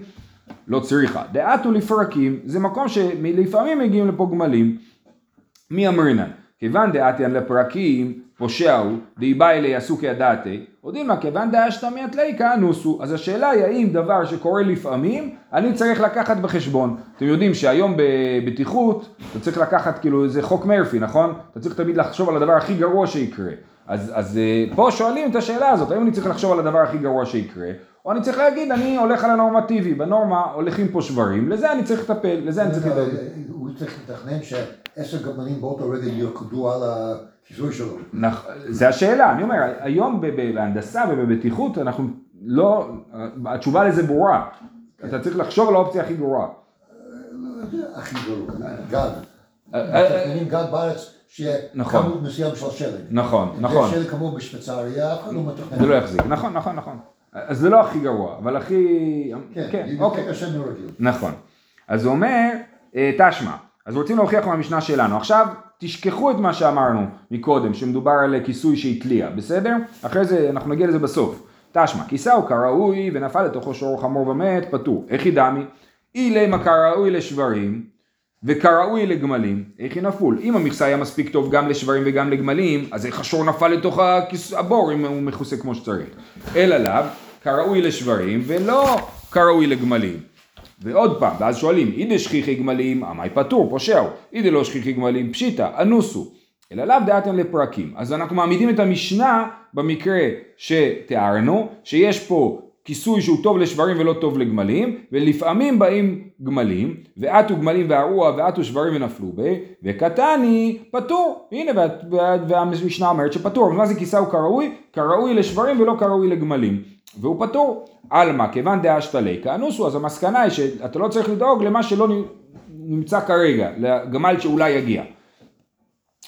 לא 0.68 0.80
צריכה. 0.80 1.24
דעתו 1.32 1.72
לפרקים, 1.72 2.40
זה 2.46 2.60
מקום 2.60 2.88
שלפעמים 2.88 3.80
מגיעים 3.80 4.08
לפה 4.08 4.28
גמלים. 4.32 4.78
מי 5.72 5.88
אמרינן? 5.88 6.30
כיוון 6.60 6.92
דעתיין 6.92 7.32
לפרקים, 7.32 8.20
פושעו, 8.38 8.90
דאיבא 9.20 9.50
אלי 9.50 9.76
עשו 9.76 9.98
כידעתי, 9.98 10.66
הודימה 10.82 11.18
כיוון 11.18 11.52
דאשתמי 11.52 12.06
אתליקה 12.06 12.54
אנוסו. 12.54 13.00
אז 13.02 13.14
השאלה 13.14 13.50
היא 13.50 13.64
האם 13.64 13.90
דבר 13.92 14.26
שקורה 14.26 14.64
לפעמים, 14.64 15.36
אני 15.54 15.74
צריך 15.74 16.02
לקחת 16.02 16.38
בחשבון. 16.38 16.98
אתם 17.18 17.26
יודעים 17.26 17.54
שהיום 17.54 17.96
בבטיחות, 17.98 19.16
אתה 19.32 19.40
צריך 19.40 19.58
לקחת 19.58 20.00
כאילו 20.00 20.28
זה 20.28 20.42
חוק 20.42 20.66
מרפי, 20.66 21.00
נכון? 21.00 21.34
אתה 21.52 21.60
צריך 21.60 21.76
תמיד 21.76 21.98
לחשוב 21.98 22.30
על 22.30 22.36
הדבר 22.36 22.52
הכי 22.52 22.74
גרוע 22.74 23.08
שיקרה. 23.08 23.52
אז, 23.88 24.12
אז 24.16 24.38
אה, 24.38 24.66
פה 24.76 24.92
שואלים 24.92 25.32
את 25.32 25.36
השאלה 25.36 25.70
הזאת, 25.70 25.92
האם 25.92 26.02
אני 26.02 26.12
צריך 26.12 26.28
לחשוב 26.28 26.52
על 26.52 26.60
הדבר 26.60 26.80
הכי 26.80 26.98
גרוע 26.98 27.26
שיקרה, 27.26 27.68
או 28.06 28.12
אני 28.12 28.22
צריך 28.22 28.38
להגיד, 28.38 28.72
אני 28.72 28.98
הולך 28.98 29.24
על 29.24 29.32
הנורמטיבי, 29.32 29.94
בנורמה 29.94 30.42
הולכים 30.42 30.88
פה 30.88 31.02
שברים, 31.02 31.50
לזה 31.50 31.72
אני 31.72 31.84
צריך 31.84 32.10
לטפל, 32.10 32.40
לזה 32.44 32.64
אני 32.64 32.72
צריך 32.72 32.86
לדאוג. 32.86 33.10
צריך 33.78 34.00
לתכנן 34.04 34.44
שעשר 34.44 35.32
גמלים 35.32 35.62
באותו 35.62 35.90
רגע 35.90 36.06
ירקדו 36.06 36.72
על 36.72 36.82
הכיסוי 36.84 37.74
שלו. 37.74 37.98
זה 38.70 38.88
השאלה, 38.88 39.32
אני 39.32 39.44
אומר, 39.44 39.56
היום 39.80 40.22
בהנדסה 40.22 41.04
ובבטיחות 41.10 41.78
אנחנו 41.78 42.08
לא, 42.42 42.90
התשובה 43.46 43.84
לזה 43.84 44.04
ברורה. 44.04 44.50
אתה 45.06 45.20
צריך 45.20 45.38
לחשוב 45.38 45.70
על 45.70 45.76
האופציה 45.76 46.04
הכי 46.04 46.14
גרועה. 46.14 46.48
הכי 47.96 48.16
גרוע, 48.26 48.70
גד. 48.90 49.10
מתכננים 49.68 50.48
גד 50.48 50.66
בארץ 50.72 51.14
שיהיה 51.28 51.58
נכון. 51.74 52.04
כמות 52.04 52.22
מסוים 52.22 52.56
של 52.56 52.70
שלג. 52.70 53.02
נכון, 53.12 53.58
נכון. 53.60 53.92
שלג 53.92 54.08
כמות 54.08 54.36
בשוויצריה, 54.36 55.14
אף 55.14 55.22
אחד 55.24 55.34
לא 55.34 55.44
מתכנן. 55.44 55.80
זה 55.80 55.86
לא 55.86 55.96
יחזיק, 55.96 56.26
נכון, 56.26 56.54
נכון, 56.54 56.76
נכון. 56.76 57.00
אז 57.34 57.58
זה 57.58 57.70
לא 57.70 57.82
הכי 57.82 58.00
גרוע, 58.00 58.38
אבל 58.38 58.56
הכי... 58.56 59.32
כן, 59.54 59.68
כן, 59.72 59.88
אוקיי. 60.00 60.26
נכון. 61.00 61.32
אז 61.88 62.06
הוא 62.06 62.14
אומר, 62.14 62.50
אה, 62.96 63.12
תשמע, 63.18 63.56
אז 63.88 63.96
רוצים 63.96 64.18
להוכיח 64.18 64.48
מהמשנה 64.48 64.82
שלנו. 64.82 65.18
עכשיו, 65.18 65.48
תשכחו 65.80 66.32
את 66.32 66.36
מה 66.36 66.54
שאמרנו 66.54 67.02
מקודם, 67.32 67.74
שמדובר 67.74 68.12
על 68.12 68.36
כיסוי 68.46 68.78
שהתליע, 68.78 69.30
בסדר? 69.30 69.76
אחרי 70.02 70.26
זה, 70.26 70.50
אנחנו 70.50 70.70
נגיע 70.70 70.88
לזה 70.88 71.00
בסוף. 71.00 71.44
תשמע, 71.72 72.04
כיסהו 72.08 72.46
כראוי 72.46 73.12
ונפל 73.14 73.44
לתוכו 73.44 73.74
שור 73.74 74.02
חמור 74.02 74.28
ומת, 74.28 74.68
פטור. 74.72 75.06
איך 75.10 75.26
ידמי? 75.26 75.62
אילמה 76.16 76.64
כראוי 76.64 77.12
לשברים 77.12 77.84
וכראוי 78.44 79.06
לגמלים, 79.06 79.64
איך 79.80 79.96
היא 79.96 80.04
נפול? 80.04 80.40
אם 80.42 80.56
המכסה 80.56 80.86
היה 80.86 80.98
מספיק 80.98 81.30
טוב 81.30 81.52
גם 81.52 81.68
לשברים 81.68 82.04
וגם 82.06 82.30
לגמלים, 82.30 82.90
אז 82.92 83.06
איך 83.06 83.20
השור 83.20 83.44
נפל 83.44 83.68
לתוך 83.68 84.00
הבור 84.58 84.94
אם 84.94 85.06
הוא 85.06 85.22
מכוסה 85.22 85.58
כמו 85.58 85.76
שצריך? 85.76 86.10
אלא 86.56 86.78
לאו, 86.78 87.04
כראוי 87.44 87.82
לשברים 87.82 88.42
ולא 88.48 88.98
כראוי 89.32 89.68
לגמלים. 89.68 90.37
ועוד 90.80 91.20
פעם, 91.20 91.36
ואז 91.40 91.58
שואלים, 91.58 91.92
אידי 91.98 92.20
שכיחי 92.20 92.56
גמלים, 92.56 93.04
עמי 93.04 93.30
פטור, 93.30 93.70
פושעו, 93.70 94.08
אידי 94.34 94.52
לא 94.52 94.64
שכיחי 94.64 94.92
גמלים, 94.92 95.34
פשיטא, 95.34 95.70
אנוסו. 95.82 96.32
אלא 96.72 96.84
לאו 96.86 96.96
דעתן 97.06 97.36
לפרקים. 97.36 97.94
אז 97.96 98.14
אנחנו 98.14 98.36
מעמידים 98.36 98.70
את 98.70 98.80
המשנה 98.80 99.48
במקרה 99.74 100.20
שתיארנו, 100.58 101.68
שיש 101.84 102.28
פה 102.28 102.62
כיסוי 102.86 103.22
שהוא 103.22 103.44
טוב 103.44 103.58
לשברים 103.58 104.00
ולא 104.00 104.14
טוב 104.14 104.38
לגמלים, 104.38 104.98
ולפעמים 105.12 105.80
באים 105.80 106.24
גמלים, 106.44 106.96
ועטו 107.18 107.56
גמלים 107.56 107.90
והרוע 107.90 108.34
ועטו 108.38 108.64
שברים 108.64 108.96
ונפלו 108.96 109.32
בה, 109.34 109.44
וקטני 109.84 110.78
פטור. 110.92 111.48
הנה, 111.52 111.72
וה, 111.76 111.88
וה, 112.12 112.38
והמשנה 112.48 113.10
אומרת 113.10 113.34
שפטור. 113.34 113.74
מה 113.74 113.86
זה 113.86 113.96
כיסהו 113.96 114.26
כראוי? 114.26 114.76
כראוי 114.94 115.34
לשברים 115.34 115.82
ולא 115.82 115.96
כראוי 116.00 116.28
לגמלים. 116.28 116.97
והוא 117.20 117.46
פטור. 117.48 117.86
עלמא, 118.10 118.46
כיוון 118.52 118.82
דאשתא 118.82 119.18
ליקא 119.18 119.56
אנוסו, 119.56 119.88
אז 119.88 119.96
המסקנה 119.96 120.42
היא 120.42 120.52
שאתה 120.52 121.00
לא 121.00 121.08
צריך 121.08 121.30
לדאוג 121.30 121.64
למה 121.64 121.84
שלא 121.84 122.08
נמצא 122.80 123.20
כרגע, 123.20 123.70
לגמל 123.78 124.40
שאולי 124.40 124.70
יגיע. 124.70 125.04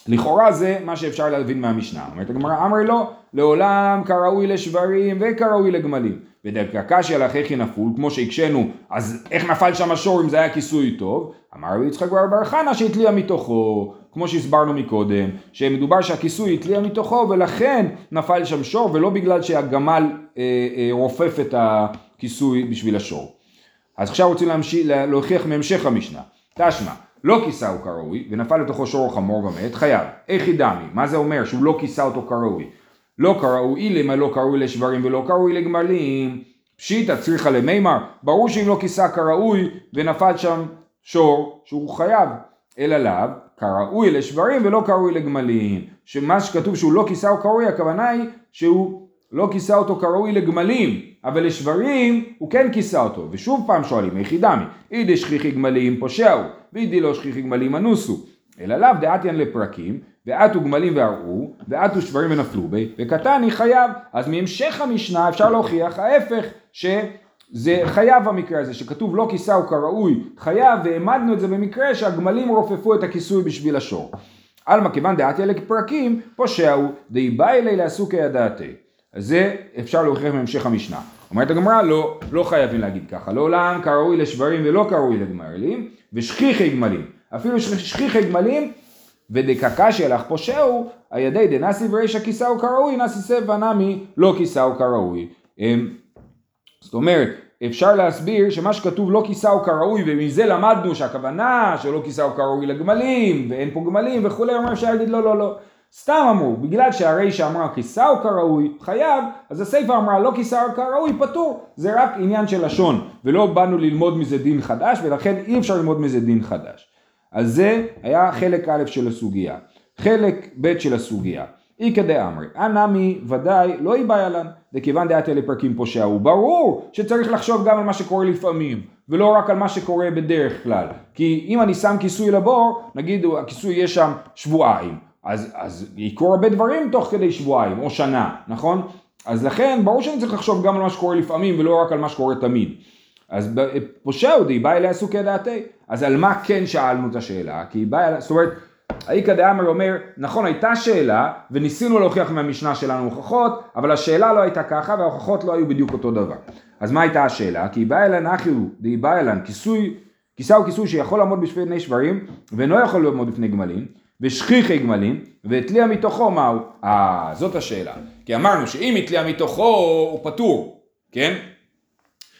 לכאורה 0.07 0.51
זה 0.51 0.77
מה 0.85 0.95
שאפשר 0.95 1.29
להבין 1.29 1.61
מהמשנה. 1.61 2.05
אומרת 2.11 2.29
הגמרא, 2.29 2.65
אמרי 2.65 2.85
לא, 2.85 3.11
לעולם 3.33 4.01
כראוי 4.05 4.47
לשברים 4.47 5.17
וכראוי 5.21 5.71
לגמלים. 5.71 6.19
ודווקא 6.45 6.81
קשיא 6.87 7.17
לך 7.17 7.35
איך 7.35 7.51
נפול, 7.51 7.91
כמו 7.95 8.11
שהקשינו, 8.11 8.67
אז 8.89 9.27
איך 9.31 9.49
נפל 9.49 9.73
שם 9.73 9.91
השור 9.91 10.21
אם 10.21 10.29
זה 10.29 10.39
היה 10.39 10.53
כיסוי 10.53 10.95
טוב? 10.99 11.33
אמר 11.55 11.67
רבי 11.75 11.87
יצחק 11.87 12.09
בר 12.09 12.27
בר 12.27 12.43
חנה 12.43 12.73
שהתליע 12.73 13.11
מתוכו, 13.11 13.93
כמו 14.13 14.27
שהסברנו 14.27 14.73
מקודם, 14.73 15.29
שמדובר 15.53 16.01
שהכיסוי 16.01 16.53
התליע 16.53 16.79
מתוכו 16.79 17.27
ולכן 17.29 17.85
נפל 18.11 18.45
שם 18.45 18.63
שור 18.63 18.89
ולא 18.93 19.09
בגלל 19.09 19.41
שהגמל 19.41 20.03
אה, 20.37 20.43
אה, 20.77 20.89
רופף 20.91 21.37
את 21.39 21.55
הכיסוי 21.57 22.63
בשביל 22.63 22.95
השור. 22.95 23.35
אז 23.97 24.09
עכשיו 24.09 24.27
רוצים 24.27 24.47
להמשיך, 24.47 24.87
להוכיח 24.87 25.45
מהמשך 25.45 25.85
המשנה. 25.85 26.19
תשמע, 26.55 26.91
לא 27.23 27.41
כיסהו 27.45 27.81
כראוי, 27.83 28.27
ונפל 28.31 28.57
לתוכו 28.57 28.87
שור 28.87 29.15
חמור 29.15 29.45
ומת, 29.45 29.75
חייב. 29.75 30.07
איך 30.29 30.47
ידמי? 30.47 30.85
מה 30.93 31.07
זה 31.07 31.17
אומר 31.17 31.45
שהוא 31.45 31.63
לא 31.63 31.77
כיסה 31.79 32.03
אותו 32.03 32.21
כראוי? 32.21 32.69
לא 33.19 33.37
כראוי 33.41 33.81
אילמה 33.81 34.15
לא 34.15 34.31
כראוי 34.33 34.59
לשברים 34.59 35.05
ולא 35.05 35.23
כראוי 35.27 35.53
לגמלים. 35.53 36.43
פשיטא 36.77 37.15
צריכה 37.15 37.49
למימר, 37.49 37.97
ברור 38.23 38.49
שאם 38.49 38.67
לא 38.67 38.77
כיסה 38.81 39.09
כראוי 39.09 39.69
ונפל 39.93 40.37
שם 40.37 40.65
שור, 41.03 41.61
שהוא 41.65 41.89
חייב. 41.89 42.29
אלא 42.79 42.97
לאו, 42.97 43.29
כראוי 43.59 44.11
לשברים 44.11 44.61
ולא 44.65 44.83
כראוי 44.85 45.13
לגמלים. 45.13 45.81
שמה 46.05 46.39
שכתוב 46.39 46.75
שהוא 46.75 46.93
לא 46.93 47.05
כיסה 47.07 47.29
הוא 47.29 47.39
כראוי, 47.39 47.65
הכוונה 47.65 48.09
היא 48.09 48.25
שהוא 48.51 49.07
לא 49.31 49.49
כיסה 49.51 49.77
אותו 49.77 49.95
כראוי 49.95 50.31
לגמלים. 50.31 51.01
אבל 51.23 51.45
לשברים 51.45 52.25
הוא 52.37 52.51
כן 52.51 52.69
כיסה 52.71 53.01
אותו, 53.01 53.27
ושוב 53.31 53.63
פעם 53.67 53.83
שואלים, 53.83 54.17
איך 54.17 54.33
דמי? 54.33 54.63
אידי 54.91 55.17
שכיחי 55.17 55.51
גמלים 55.51 55.99
פושעו, 55.99 56.39
ואידי 56.73 56.99
לא 56.99 57.13
שכיחי 57.13 57.41
גמלים 57.41 57.75
אנוסו. 57.75 58.25
אלא 58.59 58.77
לאו 58.77 58.89
דעתיין 59.01 59.35
לפרקים, 59.35 59.99
ועטו 60.25 60.61
גמלים 60.61 60.95
והראו, 60.95 61.51
ועטו 61.67 62.01
שברים 62.01 62.31
ונפלו 62.31 62.67
בי, 62.67 62.91
וקטני 62.97 63.51
חייב. 63.51 63.91
אז 64.13 64.27
מהמשך 64.27 64.81
המשנה 64.81 65.29
אפשר 65.29 65.49
להוכיח 65.49 65.99
ההפך, 65.99 66.45
שזה 67.53 67.81
חייב 67.85 68.27
המקרה 68.27 68.61
הזה, 68.61 68.73
שכתוב 68.73 69.15
לא 69.15 69.27
כיסהו 69.31 69.67
כראוי, 69.67 70.23
חייב, 70.37 70.79
והעמדנו 70.83 71.33
את 71.33 71.39
זה 71.39 71.47
במקרה 71.47 71.95
שהגמלים 71.95 72.49
רופפו 72.49 72.95
את 72.95 73.03
הכיסוי 73.03 73.43
בשביל 73.43 73.75
השור. 73.75 74.11
עלמא 74.65 74.89
כיוון 74.89 75.15
דעתי 75.15 75.43
אלה 75.43 75.53
כפרקים, 75.53 76.21
פושע 76.35 76.73
הוא, 76.73 76.89
דאי 77.11 77.29
בא 77.29 77.49
אלי 77.49 77.75
לעשו 77.75 78.09
כידעתי. 78.09 78.71
אז 79.13 79.27
זה 79.27 79.55
אפשר 79.79 80.03
להוכיח 80.03 80.33
מהמשך 80.33 80.65
המשנה. 80.65 80.99
אומרת 81.31 81.51
הגמרא, 81.51 81.81
לא, 81.81 82.19
לא 82.31 82.43
חייבים 82.43 82.81
להגיד 82.81 83.03
ככה. 83.11 83.33
לעולם 83.33 83.81
כראוי 83.83 84.17
לשברים 84.17 84.61
ולא 84.65 84.85
כראוי 84.89 85.17
לגמלים, 85.17 85.89
ושכיחי 86.13 86.69
גמלים. 86.69 87.05
אפילו 87.35 87.59
שכיחי 87.59 88.29
גמלים, 88.29 88.71
ודקקשי 89.31 90.05
הלך 90.05 90.21
פושעו, 90.27 90.89
הידי 91.11 91.47
דנסי 91.47 91.85
ורישא 91.91 92.19
כיסהו 92.19 92.59
כראוי, 92.59 92.95
נסי 92.97 93.19
סב 93.19 93.49
ונמי 93.49 94.05
לא 94.17 94.33
כיסהו 94.37 94.75
כראוי. 94.75 95.27
זאת 96.83 96.93
אומרת, 96.93 97.29
אפשר 97.65 97.95
להסביר 97.95 98.49
שמה 98.49 98.73
שכתוב 98.73 99.11
לא 99.11 99.23
כיסהו 99.25 99.63
כראוי 99.63 100.03
ומזה 100.07 100.45
למדנו 100.45 100.95
שהכוונה 100.95 101.75
שלא 101.81 102.01
כיסהו 102.05 102.31
כראוי 102.35 102.65
לגמלים 102.65 103.51
ואין 103.51 103.71
פה 103.73 103.83
גמלים 103.87 104.25
וכולי, 104.25 104.55
אומר 104.55 104.73
אפשר 104.73 104.91
להגיד 104.91 105.09
לא 105.09 105.23
לא 105.23 105.37
לא. 105.37 105.55
סתם 105.93 106.25
אמרו, 106.29 106.57
בגלל 106.57 106.91
שהרישא 106.91 107.47
אמרה 107.47 107.73
כיסהו 107.75 108.17
כראוי 108.23 108.71
חייב, 108.81 109.23
אז 109.49 109.61
הסיפא 109.61 109.91
אמרה 109.91 110.19
לא 110.19 110.31
כיסהו 110.35 110.73
כראוי 110.75 111.13
פטור, 111.19 111.63
זה 111.75 112.03
רק 112.03 112.11
עניין 112.17 112.47
של 112.47 112.65
לשון 112.65 113.09
ולא 113.25 113.45
באנו 113.45 113.77
ללמוד 113.77 114.17
מזה 114.17 114.37
דין 114.37 114.61
חדש 114.61 114.99
ולכן 115.03 115.35
אי 115.47 115.59
אפשר 115.59 115.75
ללמוד 115.77 116.01
מזה 116.01 116.19
דין 116.19 116.43
חדש. 116.43 116.87
אז 117.31 117.55
זה 117.55 117.85
היה 118.03 118.31
חלק 118.31 118.69
א' 118.69 118.85
של 118.85 119.07
הסוגיה. 119.07 119.57
חלק 119.97 120.49
ב' 120.61 120.79
של 120.79 120.93
הסוגיה. 120.93 121.45
איכא 121.79 122.01
דאמרי, 122.01 122.45
הנמי 122.55 123.19
ודאי 123.27 123.77
לא 123.81 123.97
יבעיה 123.97 124.29
לן, 124.29 124.47
דכיוון 124.73 125.07
דעתי 125.07 125.33
לפרקים 125.33 125.75
פושע, 125.75 126.03
הוא 126.03 126.21
ברור 126.21 126.89
שצריך 126.93 127.31
לחשוב 127.31 127.67
גם 127.67 127.77
על 127.77 127.83
מה 127.83 127.93
שקורה 127.93 128.25
לפעמים, 128.25 128.81
ולא 129.09 129.27
רק 129.27 129.49
על 129.49 129.57
מה 129.57 129.69
שקורה 129.69 130.11
בדרך 130.11 130.63
כלל. 130.63 130.87
כי 131.13 131.45
אם 131.47 131.61
אני 131.61 131.73
שם 131.73 131.95
כיסוי 131.99 132.31
לבור, 132.31 132.81
נגיד 132.95 133.25
הכיסוי 133.39 133.73
יהיה 133.73 133.87
שם 133.87 134.11
שבועיים, 134.35 134.97
אז, 135.23 135.51
אז 135.55 135.93
יקרו 135.97 136.33
הרבה 136.33 136.49
דברים 136.49 136.89
תוך 136.91 137.07
כדי 137.11 137.31
שבועיים, 137.31 137.79
או 137.79 137.89
שנה, 137.89 138.35
נכון? 138.47 138.81
אז 139.25 139.45
לכן 139.45 139.79
ברור 139.83 140.01
שאני 140.01 140.19
צריך 140.19 140.33
לחשוב 140.33 140.65
גם 140.65 140.75
על 140.75 140.81
מה 140.81 140.89
שקורה 140.89 141.15
לפעמים, 141.15 141.59
ולא 141.59 141.81
רק 141.81 141.91
על 141.91 141.99
מה 141.99 142.09
שקורה 142.09 142.35
תמיד. 142.35 142.69
אז 143.29 143.59
פושע 144.03 144.31
הוא 144.31 144.45
די, 144.45 144.59
בא 144.59 144.73
אליה 144.73 144.93
סוכי 144.93 145.23
דעתי. 145.23 145.63
אז 145.87 146.03
על 146.03 146.17
מה 146.17 146.35
כן 146.43 146.65
שאלנו 146.65 147.09
את 147.09 147.15
השאלה? 147.15 147.65
כי 147.65 147.79
היא 147.79 147.87
באה, 147.87 148.21
זאת 148.21 148.31
אומרת, 148.31 148.49
האיכא 149.07 149.33
דאמר 149.33 149.67
אומר, 149.67 149.97
נכון 150.17 150.45
הייתה 150.45 150.75
שאלה, 150.75 151.33
וניסינו 151.51 151.99
להוכיח 151.99 152.31
מהמשנה 152.31 152.75
שלנו 152.75 153.03
הוכחות, 153.03 153.63
אבל 153.75 153.91
השאלה 153.91 154.33
לא 154.33 154.39
הייתה 154.39 154.63
ככה, 154.63 154.95
וההוכחות 154.99 155.43
לא 155.43 155.53
היו 155.53 155.67
בדיוק 155.67 155.93
אותו 155.93 156.11
דבר. 156.11 156.35
אז 156.79 156.91
מה 156.91 157.01
הייתה 157.01 157.23
השאלה? 157.23 157.69
כי 157.69 157.85
באה 157.85 158.05
אלן 158.05 158.27
אחיו, 158.27 158.65
די 158.79 158.97
באה 158.97 159.19
אלן, 159.19 159.39
כיסוי, 159.45 159.93
כיסה 160.35 160.55
הוא 160.55 160.65
כיסוי 160.65 160.87
שיכול 160.87 161.19
לעמוד 161.19 161.41
בפני 161.41 161.79
שברים, 161.79 162.25
ואינו 162.51 162.79
יכול 162.79 163.03
לעמוד 163.03 163.31
בפני 163.31 163.47
גמלים, 163.47 163.85
ושכיחי 164.21 164.77
גמלים, 164.77 165.21
והתליע 165.43 165.85
מתוכו 165.85 166.31
מהו? 166.31 166.59
אה, 166.83 167.31
זאת 167.33 167.55
השאלה. 167.55 167.93
כי 168.25 168.35
אמרנו 168.35 168.67
שאם 168.67 168.95
התליע 168.95 169.27
מתוכו 169.27 169.75
הוא 170.11 170.19
פטור, 170.23 170.81
כן? 171.11 171.35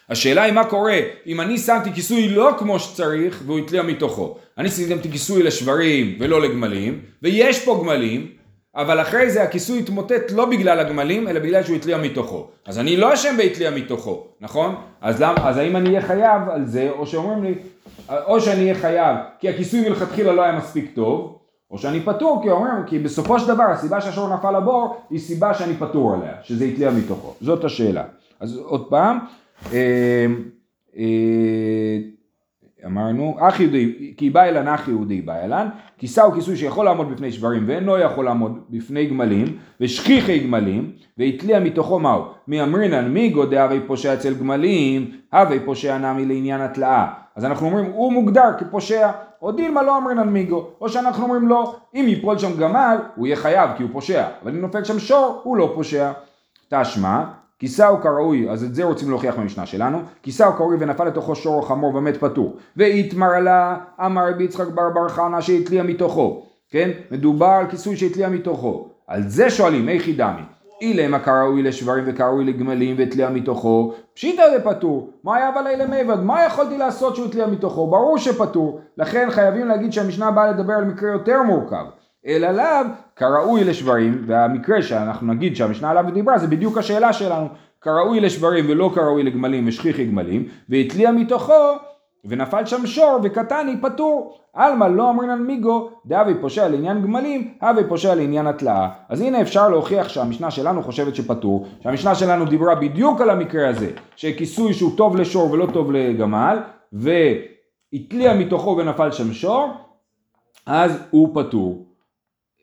השאלה 0.10 0.44
היא 0.44 0.54
מה 0.54 0.64
קורה 0.64 1.00
אם 1.28 1.42
אני 1.42 1.58
שמתי 1.58 1.94
כיסוי 1.94 2.30
לא 2.30 2.52
כמו 2.58 2.80
שצריך 2.80 3.42
והוא 3.46 3.60
התליע 3.60 3.84
מתוכו. 3.84 4.36
אני 4.58 4.70
שמתי 4.70 5.12
כיסוי 5.12 5.44
לשברים 5.44 6.16
ולא 6.20 6.42
לגמלים, 6.42 7.00
ויש 7.24 7.66
פה 7.66 7.80
גמלים, 7.84 8.28
אבל 8.76 9.02
אחרי 9.02 9.30
זה 9.30 9.44
הכיסוי 9.44 9.80
התמוטט 9.80 10.32
לא 10.32 10.46
בגלל 10.46 10.80
הגמלים, 10.80 11.28
אלא 11.28 11.40
בגלל 11.40 11.64
שהוא 11.64 11.76
התליע 11.76 11.98
מתוכו. 11.98 12.48
אז 12.68 12.80
אני 12.80 12.98
לא 12.98 13.14
אשם 13.14 13.38
בהתליע 13.38 13.72
מתוכו, 13.72 14.28
נכון? 14.42 14.76
אז, 15.02 15.22
למ, 15.22 15.36
אז 15.44 15.58
האם 15.58 15.76
אני 15.76 15.90
אהיה 15.90 16.02
חייב 16.02 16.50
על 16.50 16.66
זה, 16.66 16.90
או 16.90 17.08
שאומרים 17.08 17.44
לי, 17.44 17.56
או 18.10 18.42
שאני 18.42 18.62
אהיה 18.62 18.76
חייב 18.76 19.18
כי 19.40 19.50
הכיסוי 19.50 19.90
מלכתחילה 19.90 20.32
לא 20.32 20.42
היה 20.42 20.58
מספיק 20.58 20.92
טוב, 20.96 21.38
או 21.72 21.78
שאני 21.78 22.00
פטור 22.00 22.40
כי 22.44 22.50
אומרים, 22.50 22.74
כי 22.88 23.00
בסופו 23.00 23.40
של 23.40 23.48
דבר 23.48 23.64
הסיבה 23.64 24.02
שהשור 24.02 24.34
נפל 24.34 24.58
לבור 24.58 25.02
היא 25.10 25.20
סיבה 25.20 25.54
שאני 25.54 25.74
פטור 25.74 26.14
עליה, 26.14 26.34
שזה 26.44 26.66
התליע 26.66 26.92
מתוכו. 26.92 27.34
זאת 27.42 27.64
השאלה. 27.64 28.04
אז 28.40 28.58
עוד 28.58 28.90
פעם, 28.90 29.20
אמרנו, 32.86 33.38
אח 33.40 33.60
יהודי, 33.60 34.14
כי 34.18 34.30
בא 34.30 34.44
אלן 34.44 34.68
אח 34.68 34.88
יהודי 34.88 35.22
בא 35.22 35.44
אלן, 35.44 35.68
כיסה 35.98 36.24
הוא 36.24 36.34
כיסוי 36.34 36.58
שיכול 36.58 36.86
לעמוד 36.86 37.12
בפני 37.12 37.32
שברים 37.32 37.64
ואינו 37.68 37.98
יכול 37.98 38.26
לעמוד 38.26 38.60
בפני 38.70 39.06
גמלים, 39.06 39.46
ושכיחי 39.82 40.40
גמלים, 40.40 40.92
והתליע 41.18 41.60
מתוכו 41.60 42.00
מהו? 42.00 42.24
מי 42.48 42.64
אמרינן 42.64 43.08
מי 43.08 43.30
גודע 43.30 43.64
הווי 43.64 43.80
פושע 43.88 44.14
אצל 44.14 44.34
גמלים, 44.34 45.12
הווי 45.34 45.60
פושע 45.66 45.98
נמי 45.98 46.26
לעניין 46.26 46.62
התלאה. 46.62 47.08
אז 47.36 47.46
אנחנו 47.46 47.68
אומרים, 47.68 47.86
הוא 47.86 48.14
מוגדר 48.14 48.50
כפושע, 48.60 49.12
או 49.42 49.52
דילמה 49.52 49.84
לא 49.84 49.98
אמרינן 49.98 50.30
מיגו, 50.30 50.70
או 50.82 50.90
שאנחנו 50.90 51.24
אומרים 51.24 51.48
לא, 51.48 51.76
אם 51.96 52.06
ייפול 52.08 52.38
שם 52.38 52.58
גמל, 52.58 52.98
הוא 53.16 53.28
יהיה 53.28 53.36
חייב 53.36 53.70
כי 53.78 53.84
הוא 53.84 53.92
פושע, 53.94 54.28
אבל 54.44 54.52
אם 54.52 54.62
נופל 54.62 54.84
שם 54.84 55.00
שור, 55.00 55.42
הוא 55.44 55.58
לא 55.58 55.72
פושע. 55.76 56.12
תשמע, 56.70 57.24
כיסהו 57.60 58.02
כראוי, 58.02 58.50
אז 58.50 58.64
את 58.64 58.76
זה 58.76 58.84
רוצים 58.84 59.10
להוכיח 59.10 59.36
במשנה 59.36 59.66
שלנו, 59.66 60.02
כיסהו 60.24 60.54
כראוי 60.54 60.78
ונפל 60.80 61.06
לתוכו 61.06 61.36
שור 61.36 61.68
חמור 61.68 61.96
ומת 61.96 62.18
פטור, 62.18 62.56
ואיתמר 62.78 63.40
לה 63.40 63.78
אמר 64.06 64.30
רבי 64.30 64.44
יצחק 64.44 64.68
בר 64.68 64.90
בר 64.90 65.10
חנה 65.10 65.42
שהתליע 65.42 65.84
מתוכו, 65.84 66.46
כן? 66.70 66.90
מדובר 67.12 67.46
על 67.46 67.68
כיסוי 67.68 67.98
שהתליע 67.98 68.30
מתוכו, 68.30 68.90
על 69.08 69.30
זה 69.30 69.50
שואלים, 69.50 69.90
איך 69.90 70.10
דמי? 70.18 70.42
אילמה 70.82 71.20
כראוי 71.20 71.64
לשברים 71.64 72.04
וכראוי 72.08 72.46
לגמלים 72.46 72.96
והתליע 73.00 73.30
מתוכו, 73.30 73.94
פשיטא 74.14 74.44
זה 74.52 74.64
פטור, 74.64 75.10
מה 75.24 75.36
היה 75.36 75.50
אבל 75.50 75.68
אלה 75.68 75.88
מיבד, 75.88 76.20
מה 76.20 76.46
יכולתי 76.46 76.78
לעשות 76.78 77.16
שהוא 77.16 77.28
התליע 77.28 77.48
מתוכו, 77.48 77.88
ברור 77.88 78.18
שפטור, 78.18 78.80
לכן 78.98 79.28
חייבים 79.32 79.68
להגיד 79.68 79.94
שהמשנה 79.94 80.32
באה 80.32 80.52
לדבר 80.52 80.74
על 80.74 80.86
מקרה 80.86 81.12
יותר 81.12 81.44
מורכב, 81.44 81.86
אלא 82.26 82.52
לאו 82.52 82.92
כראוי 83.16 83.64
לשברים, 83.64 84.24
והמקרה 84.26 84.82
שאנחנו 84.82 85.34
נגיד 85.34 85.56
שהמשנה 85.56 85.90
עליו 85.90 86.06
דיברה 86.14 86.38
זה 86.38 86.48
בדיוק 86.48 86.78
השאלה 86.78 87.14
שלנו, 87.14 87.48
כראוי 87.82 88.20
לשברים 88.20 88.66
ולא 88.70 88.92
כראוי 88.96 89.24
לגמלים 89.24 89.68
ושכיחי 89.68 90.06
גמלים, 90.06 90.48
והתליע 90.70 91.12
מתוכו 91.12 91.78
ונפל 92.26 92.66
שם 92.66 92.88
שור 92.88 93.20
וקטני 93.24 93.82
פטור. 93.82 94.36
עלמא 94.54 94.86
לא 94.86 95.10
אמרינן 95.10 95.42
מיגו, 95.42 95.90
דאבי 96.06 96.34
פושע 96.42 96.68
לעניין 96.68 97.02
גמלים, 97.02 97.54
הווי 97.62 97.84
פושע 97.90 98.16
לעניין 98.16 98.48
התלאה. 98.48 98.90
אז 99.10 99.22
הנה 99.22 99.42
אפשר 99.42 99.70
להוכיח 99.70 100.10
שהמשנה 100.10 100.52
שלנו 100.52 100.84
חושבת 100.84 101.16
שפטור, 101.16 101.68
שהמשנה 101.84 102.16
שלנו 102.16 102.46
דיברה 102.46 102.76
בדיוק 102.76 103.22
על 103.22 103.30
המקרה 103.30 103.70
הזה, 103.70 103.92
שכיסוי 104.16 104.74
שהוא 104.74 104.98
טוב 104.98 105.16
לשור 105.16 105.52
ולא 105.52 105.68
טוב 105.74 105.92
לגמל, 105.92 106.60
והתליע 106.94 108.34
מתוכו 108.34 108.78
ונפל 108.78 109.12
שם 109.12 109.34
שור, 109.34 109.72
אז 110.66 111.04
הוא 111.10 111.30
פטור. 111.34 111.89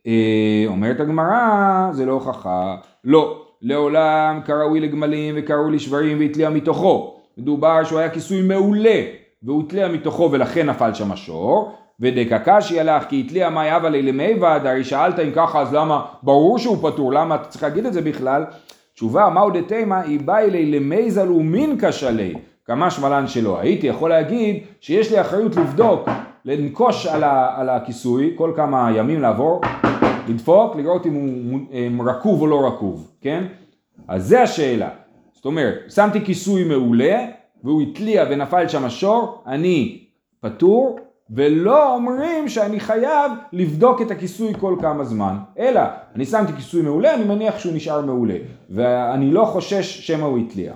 אה, 0.07 0.65
אומרת 0.67 1.01
הגמרא, 1.01 1.89
זה 1.93 2.07
לא 2.07 2.13
הוכחה, 2.13 2.77
לא, 3.05 3.43
לעולם 3.63 4.41
כראוי 4.45 4.81
לגמלים 4.81 5.35
וכראוי 5.39 5.73
לשברים 5.73 6.19
והתליע 6.21 6.51
מתוכו. 6.51 7.17
מדובר 7.39 7.85
שהוא 7.85 7.99
היה 7.99 8.11
כיסוי 8.11 8.43
מעולה 8.43 9.03
והוא 9.43 9.63
התליע 9.63 9.89
מתוכו 9.89 10.29
ולכן 10.33 10.67
נפל 10.67 10.95
שם 10.95 11.13
השור. 11.13 11.73
ודקקשי 12.01 12.81
הלך 12.81 13.05
כי 13.05 13.21
התליע 13.27 13.51
מאי 13.51 13.71
הווה 13.71 13.91
למיבד, 13.91 14.61
הרי 14.65 14.85
שאלת 14.85 15.19
אם 15.19 15.31
ככה 15.35 15.61
אז 15.61 15.75
למה, 15.75 16.05
ברור 16.23 16.59
שהוא 16.59 16.91
פטור, 16.91 17.13
למה 17.13 17.35
אתה 17.35 17.45
צריך 17.45 17.63
להגיד 17.63 17.87
את 17.87 17.93
זה 17.93 18.03
בכלל? 18.03 18.45
תשובה, 18.95 19.29
מהו 19.29 19.51
דתימה, 19.51 20.01
היא 20.01 20.21
באי 20.21 20.51
לי 20.51 20.67
למיזל 20.67 21.33
ומין 21.33 21.79
כשלי, 21.81 22.35
כמה 22.65 22.91
שמלן 22.91 23.27
שלא. 23.27 23.61
הייתי 23.61 23.87
יכול 23.87 24.11
להגיד 24.11 24.63
שיש 24.81 25.13
לי 25.13 25.21
אחריות 25.21 25.57
לבדוק, 25.57 26.09
לנקוש 26.47 27.07
על, 27.07 27.25
ה, 27.25 27.61
על 27.61 27.69
הכיסוי, 27.69 28.33
כל 28.37 28.53
כמה 28.57 28.91
ימים 28.97 29.21
לעבור, 29.21 29.61
לדפוק, 30.29 30.77
לראות 30.77 31.07
אם 31.07 31.99
הוא 31.99 32.11
רקוב 32.11 32.41
או 32.41 32.47
לא 32.47 32.67
רקוב, 32.67 33.13
כן? 33.21 33.45
אז 34.09 34.27
זה 34.27 34.43
השאלה. 34.43 34.89
זאת 35.33 35.45
אומרת, 35.45 35.75
שמתי 35.89 36.25
כיסוי 36.25 36.65
מעולה, 36.65 37.27
והוא 37.65 37.83
התליע 37.83 38.25
ונפל 38.31 38.69
שם 38.69 38.85
השור, 38.85 39.43
אני 39.47 40.05
פטור, 40.41 40.99
ולא 41.31 41.95
אומרים 41.95 42.49
שאני 42.49 42.81
חייב 42.81 43.33
לבדוק 43.53 44.03
את 44.03 44.11
הכיסוי 44.11 44.53
כל 44.61 44.77
כמה 44.81 45.05
זמן, 45.05 45.37
אלא 45.59 45.81
אני 46.15 46.25
שמתי 46.25 46.53
כיסוי 46.53 46.83
מעולה, 46.83 47.15
אני 47.15 47.25
מניח 47.25 47.59
שהוא 47.59 47.75
נשאר 47.75 48.01
מעולה, 48.01 48.37
ואני 48.71 49.31
לא 49.31 49.45
חושש 49.45 50.07
שמא 50.07 50.25
הוא 50.25 50.39
התליע. 50.39 50.73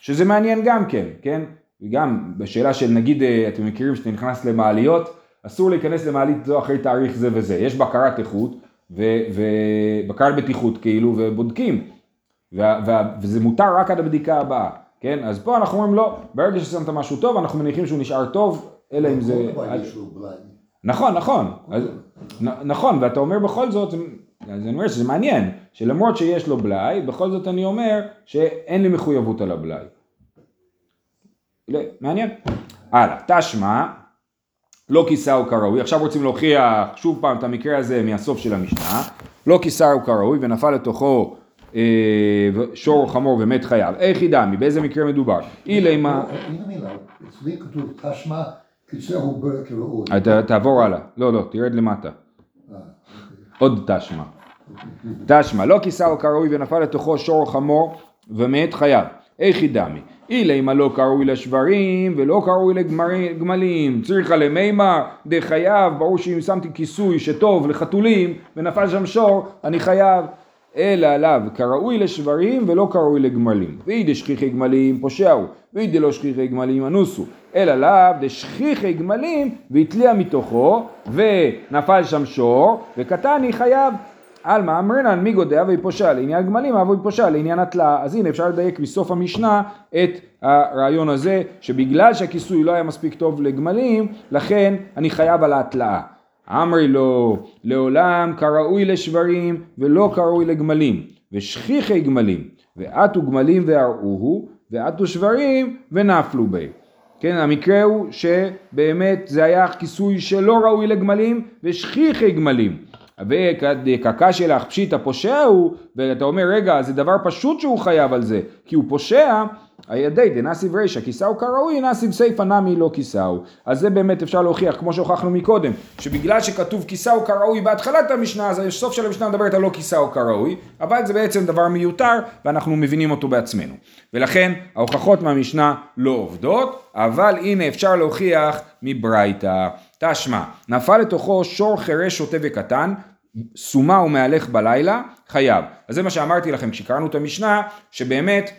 שזה 0.00 0.24
מעניין 0.24 0.60
גם 0.64 0.86
כן, 0.86 1.06
כן? 1.22 1.42
וגם 1.82 2.32
בשאלה 2.36 2.74
של 2.74 2.90
נגיד, 2.90 3.22
אה, 3.22 3.48
אתם 3.48 3.66
מכירים 3.66 3.96
שאתה 3.96 4.10
נכנס 4.10 4.44
למעליות, 4.44 5.16
אסור 5.42 5.70
להיכנס 5.70 6.06
למעלית 6.06 6.44
זו 6.44 6.58
אחרי 6.58 6.78
תאריך 6.78 7.16
זה 7.16 7.28
וזה, 7.32 7.58
יש 7.58 7.74
בקרת 7.74 8.18
איכות 8.18 8.56
ובקרת 8.90 10.36
בטיחות 10.36 10.78
כאילו 10.78 11.14
ובודקים. 11.16 11.84
וה, 12.52 12.80
וה, 12.86 13.12
וזה 13.20 13.40
מותר 13.40 13.76
רק 13.76 13.90
עד 13.90 13.98
הבדיקה 13.98 14.40
הבאה, 14.40 14.70
כן? 15.00 15.24
אז 15.24 15.38
פה 15.38 15.56
אנחנו 15.56 15.78
אומרים 15.78 15.94
לא, 15.94 16.18
ברגע 16.34 16.60
ששמת 16.60 16.88
משהו 16.88 17.16
טוב, 17.16 17.36
אנחנו 17.36 17.58
מניחים 17.58 17.86
שהוא 17.86 17.98
נשאר 17.98 18.26
טוב, 18.26 18.70
אלא 18.92 19.08
אם 19.08 19.20
זה... 19.20 19.52
נכון, 20.84 21.14
נכון, 21.14 21.52
אז, 21.70 21.82
נכון, 22.64 22.98
ואתה 23.00 23.20
אומר 23.20 23.38
בכל 23.38 23.70
זאת, 23.70 23.94
אז 24.48 24.62
אני 24.62 24.72
אומר 24.72 24.88
שזה 24.88 25.08
מעניין, 25.08 25.50
שלמרות 25.72 26.16
שיש 26.16 26.48
לו 26.48 26.56
בלאי, 26.56 27.00
בכל 27.00 27.30
זאת 27.30 27.48
אני 27.48 27.64
אומר 27.64 28.00
שאין 28.24 28.82
לי 28.82 28.88
מחויבות 28.88 29.40
על 29.40 29.50
הבלאי. 29.50 29.84
לא, 31.70 31.80
מעניין. 32.00 32.30
הלאה, 32.92 33.16
תשמע, 33.26 33.86
לא 34.88 35.04
כיסהו 35.08 35.46
כראוי, 35.46 35.80
עכשיו 35.80 35.98
רוצים 35.98 36.22
להוכיח 36.22 36.96
שוב 36.96 37.18
פעם 37.20 37.38
את 37.38 37.44
המקרה 37.44 37.78
הזה 37.78 38.02
מהסוף 38.02 38.38
של 38.38 38.54
המשנה, 38.54 39.02
לא 39.46 39.58
כיסהו 39.62 40.00
כראוי 40.04 40.38
ונפל 40.42 40.70
לתוכו 40.70 41.36
אה, 41.74 42.50
שור 42.74 43.12
חמור 43.12 43.38
ומת 43.40 43.64
חייו, 43.64 43.94
איך 43.98 44.22
ידעמי, 44.22 44.56
באיזה 44.56 44.80
מקרה 44.80 45.04
מדובר? 45.04 45.40
אילי 45.66 45.96
מה... 45.96 46.24
הנה 46.46 46.66
מילה, 46.66 46.90
אצלי 47.28 47.56
כתוב 47.58 47.92
תשמע 48.02 48.42
כיסהו 48.90 49.42
כראוי. 49.68 50.04
אתה 50.16 50.42
תעבור 50.42 50.82
הלאה, 50.82 50.98
לא 51.16 51.32
לא, 51.32 51.48
תרד 51.50 51.74
למטה. 51.74 52.08
אה, 52.72 52.76
עוד 53.58 53.90
תשמע. 53.96 54.24
תשמע, 55.26 55.64
לא 55.64 55.78
כיסהו 55.82 56.18
כראוי 56.18 56.56
ונפל 56.56 56.78
לתוכו 56.78 57.18
שור 57.18 57.52
חמור 57.52 58.00
ומת 58.30 58.74
חייו. 58.74 59.04
איך 59.38 59.62
ידמי? 59.62 60.00
אילי 60.00 60.19
מה 60.62 60.74
לא 60.74 60.90
קרוי 60.94 61.24
לשברים 61.24 62.14
ולא 62.16 62.42
קרוי 62.44 62.74
לגמלים, 62.74 64.02
צריכה 64.02 64.36
למימר 64.36 65.02
דחייב, 65.26 65.92
ברור 65.98 66.18
שאם 66.18 66.40
שמתי 66.40 66.68
כיסוי 66.74 67.18
שטוב 67.18 67.68
לחתולים 67.68 68.34
ונפל 68.56 68.88
שם 68.88 69.06
שור, 69.06 69.46
אני 69.64 69.80
חייב. 69.80 70.24
אלא 70.76 71.06
עליו 71.06 71.42
כראוי 71.54 71.98
לשברים 71.98 72.64
ולא 72.66 72.88
כראוי 72.90 73.20
לגמלים. 73.20 73.78
ואי 73.86 74.04
דשכיחי 74.04 74.48
גמלים 74.48 75.00
פושעו, 75.00 75.44
ואי 75.74 75.86
דלא 75.86 76.12
שכיחי 76.12 76.46
גמלים 76.46 76.86
אנוסו. 76.86 77.24
אלא 77.54 77.74
לאו 77.74 78.12
דשכיחי 78.20 78.92
גמלים 78.92 79.54
והתליע 79.70 80.12
מתוכו 80.12 80.86
ונפל 81.12 82.04
שם 82.04 82.26
שור 82.26 82.80
וקטני 82.98 83.52
חייב. 83.52 83.94
עלמא 84.44 84.78
אמרינן 84.78 85.20
מי 85.20 85.32
גודע 85.32 85.64
ויפושע 85.66 86.12
לעניין 86.12 86.46
גמלים 86.46 86.74
אבו 86.74 86.94
יפושע 86.94 87.30
לעניין 87.30 87.58
התלאה. 87.58 88.02
אז 88.02 88.14
הנה 88.14 88.28
אפשר 88.28 88.48
לדייק 88.48 88.80
מסוף 88.80 89.10
המשנה 89.10 89.62
את 89.94 90.10
הרעיון 90.42 91.08
הזה 91.08 91.42
שבגלל 91.60 92.14
שהכיסוי 92.14 92.64
לא 92.64 92.72
היה 92.72 92.82
מספיק 92.82 93.14
טוב 93.14 93.42
לגמלים 93.42 94.12
לכן 94.30 94.74
אני 94.96 95.10
חייב 95.10 95.44
על 95.44 95.52
ההתלאה. 95.52 96.00
אמרי 96.50 96.88
לו 96.88 97.38
לעולם 97.64 98.32
כראוי 98.36 98.84
לשברים 98.84 99.62
ולא 99.78 100.12
כראוי 100.14 100.44
לגמלים 100.44 101.02
ושכיחי 101.32 102.00
גמלים 102.00 102.48
ואתו 102.76 103.22
גמלים 103.22 103.62
וארעוהו 103.66 104.48
ואתו 104.70 105.06
שוורים 105.06 105.76
ונפלו 105.92 106.46
בהם. 106.46 106.70
כן, 107.20 107.36
המקרה 107.36 107.82
הוא 107.82 108.06
שבאמת 108.10 109.22
זה 109.26 109.44
היה 109.44 109.68
כיסוי 109.68 110.20
שלא 110.20 110.58
ראוי 110.58 110.86
לגמלים 110.86 111.46
ושכיחי 111.64 112.30
גמלים. 112.30 112.76
וקא 113.28 114.32
קשיא 114.32 114.52
לך 114.52 114.64
פשיטא 114.64 114.96
פושע 114.98 115.42
הוא, 115.42 115.74
ואתה 115.96 116.24
אומר 116.24 116.42
רגע 116.42 116.82
זה 116.82 116.92
דבר 116.92 117.16
פשוט 117.24 117.60
שהוא 117.60 117.78
חייב 117.78 118.12
על 118.12 118.22
זה, 118.22 118.40
כי 118.66 118.74
הוא 118.74 118.84
פושע, 118.88 119.44
איידי 119.88 120.30
דנסיב 120.30 120.74
רישא 120.74 121.00
כיסהו 121.00 121.38
כראוי 121.38 121.80
נסיב 121.80 122.12
סיפא 122.12 122.42
נמי 122.42 122.76
לא 122.76 122.90
כיסהו. 122.92 123.42
אז 123.66 123.80
זה 123.80 123.90
באמת 123.90 124.22
אפשר 124.22 124.42
להוכיח 124.42 124.76
כמו 124.76 124.92
שהוכחנו 124.92 125.30
מקודם, 125.30 125.72
שבגלל 125.98 126.40
שכתוב 126.40 126.84
כיסהו 126.88 127.24
כראוי 127.24 127.60
בהתחלת 127.60 128.10
המשנה, 128.10 128.50
אז 128.50 128.58
הסוף 128.58 128.92
של 128.92 129.06
המשנה 129.06 129.28
מדברת 129.28 129.54
על 129.54 129.60
לא 129.62 129.70
כיסהו 129.72 130.10
כראוי, 130.10 130.56
אבל 130.80 131.06
זה 131.06 131.12
בעצם 131.12 131.46
דבר 131.46 131.68
מיותר 131.68 132.18
ואנחנו 132.44 132.76
מבינים 132.76 133.10
אותו 133.10 133.28
בעצמנו. 133.28 133.74
ולכן 134.14 134.52
ההוכחות 134.76 135.22
מהמשנה 135.22 135.74
לא 135.96 136.10
עובדות, 136.10 136.82
אבל 136.94 137.34
הנה 137.40 137.68
אפשר 137.68 137.96
להוכיח 137.96 138.60
מברייתא. 138.82 139.68
תשמע, 139.98 140.42
נפל 140.68 140.98
לתוכו 140.98 141.44
שור 141.44 141.80
חירש 141.80 142.18
שוטה 142.18 142.36
וקטן, 142.42 142.94
סומה 143.56 144.02
ומהלך 144.02 144.48
בלילה, 144.48 145.02
חייב. 145.28 145.64
אז 145.88 145.94
זה 145.94 146.02
מה 146.02 146.10
שאמרתי 146.10 146.52
לכם 146.52 146.70
כשקראנו 146.70 147.06
את 147.06 147.14
המשנה, 147.14 147.62
שבאמת 147.90 148.50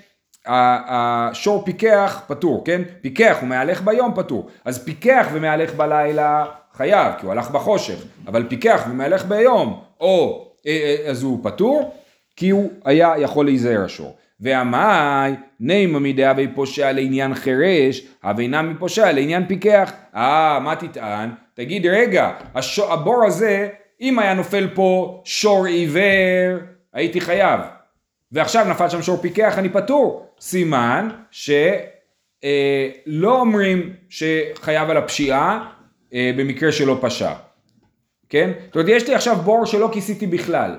השור 0.45 1.65
פיקח 1.65 2.21
פטור, 2.27 2.65
כן? 2.65 2.81
פיקח 3.01 3.37
ומהלך 3.43 3.81
ביום 3.81 4.13
פטור. 4.15 4.49
אז 4.65 4.85
פיקח 4.85 5.27
ומהלך 5.33 5.73
בלילה 5.73 6.45
חייב, 6.73 7.13
כי 7.19 7.25
הוא 7.25 7.31
הלך 7.31 7.51
בחושך, 7.51 8.03
אבל 8.27 8.45
פיקח 8.49 8.83
ומהלך 8.89 9.25
ביום, 9.25 9.83
או 9.99 10.47
אז 11.07 11.23
הוא 11.23 11.39
פטור, 11.43 11.95
כי 12.35 12.49
הוא 12.49 12.71
היה 12.85 13.13
יכול 13.17 13.45
להיזהר 13.45 13.83
השור. 13.85 14.17
והמאי 14.39 15.33
נימה 15.59 15.99
מדאבי 15.99 16.47
פושע 16.55 16.91
לעניין 16.91 17.33
חירש, 17.33 18.01
אבינה 18.23 18.61
מפושע 18.61 19.11
לעניין 19.11 19.47
פיקח. 19.47 19.91
אה, 20.15 20.59
מה 20.59 20.75
תטען? 20.75 21.29
תגיד 21.53 21.85
רגע, 21.85 22.31
הבור 22.77 23.25
הזה, 23.25 23.69
אם 24.01 24.19
היה 24.19 24.33
נופל 24.33 24.67
פה 24.73 25.21
שור 25.25 25.65
עיוור, 25.65 26.59
הייתי 26.93 27.21
חייב. 27.21 27.59
ועכשיו 28.31 28.65
נפל 28.69 28.89
שם 28.89 29.01
שור 29.01 29.17
פיקח, 29.17 29.57
אני 29.57 29.69
פטור. 29.69 30.27
סימן 30.39 31.09
שלא 31.31 31.61
אה, 32.43 33.39
אומרים 33.39 33.93
שחייב 34.09 34.89
על 34.89 34.97
הפשיעה 34.97 35.71
אה, 36.13 36.31
במקרה 36.37 36.71
שלא 36.71 36.97
פשע. 37.01 37.33
כן? 38.29 38.51
זאת 38.65 38.75
אומרת, 38.75 38.89
יש 38.89 39.07
לי 39.07 39.15
עכשיו 39.15 39.35
בור 39.35 39.65
שלא 39.65 39.89
כיסיתי 39.93 40.27
בכלל, 40.27 40.75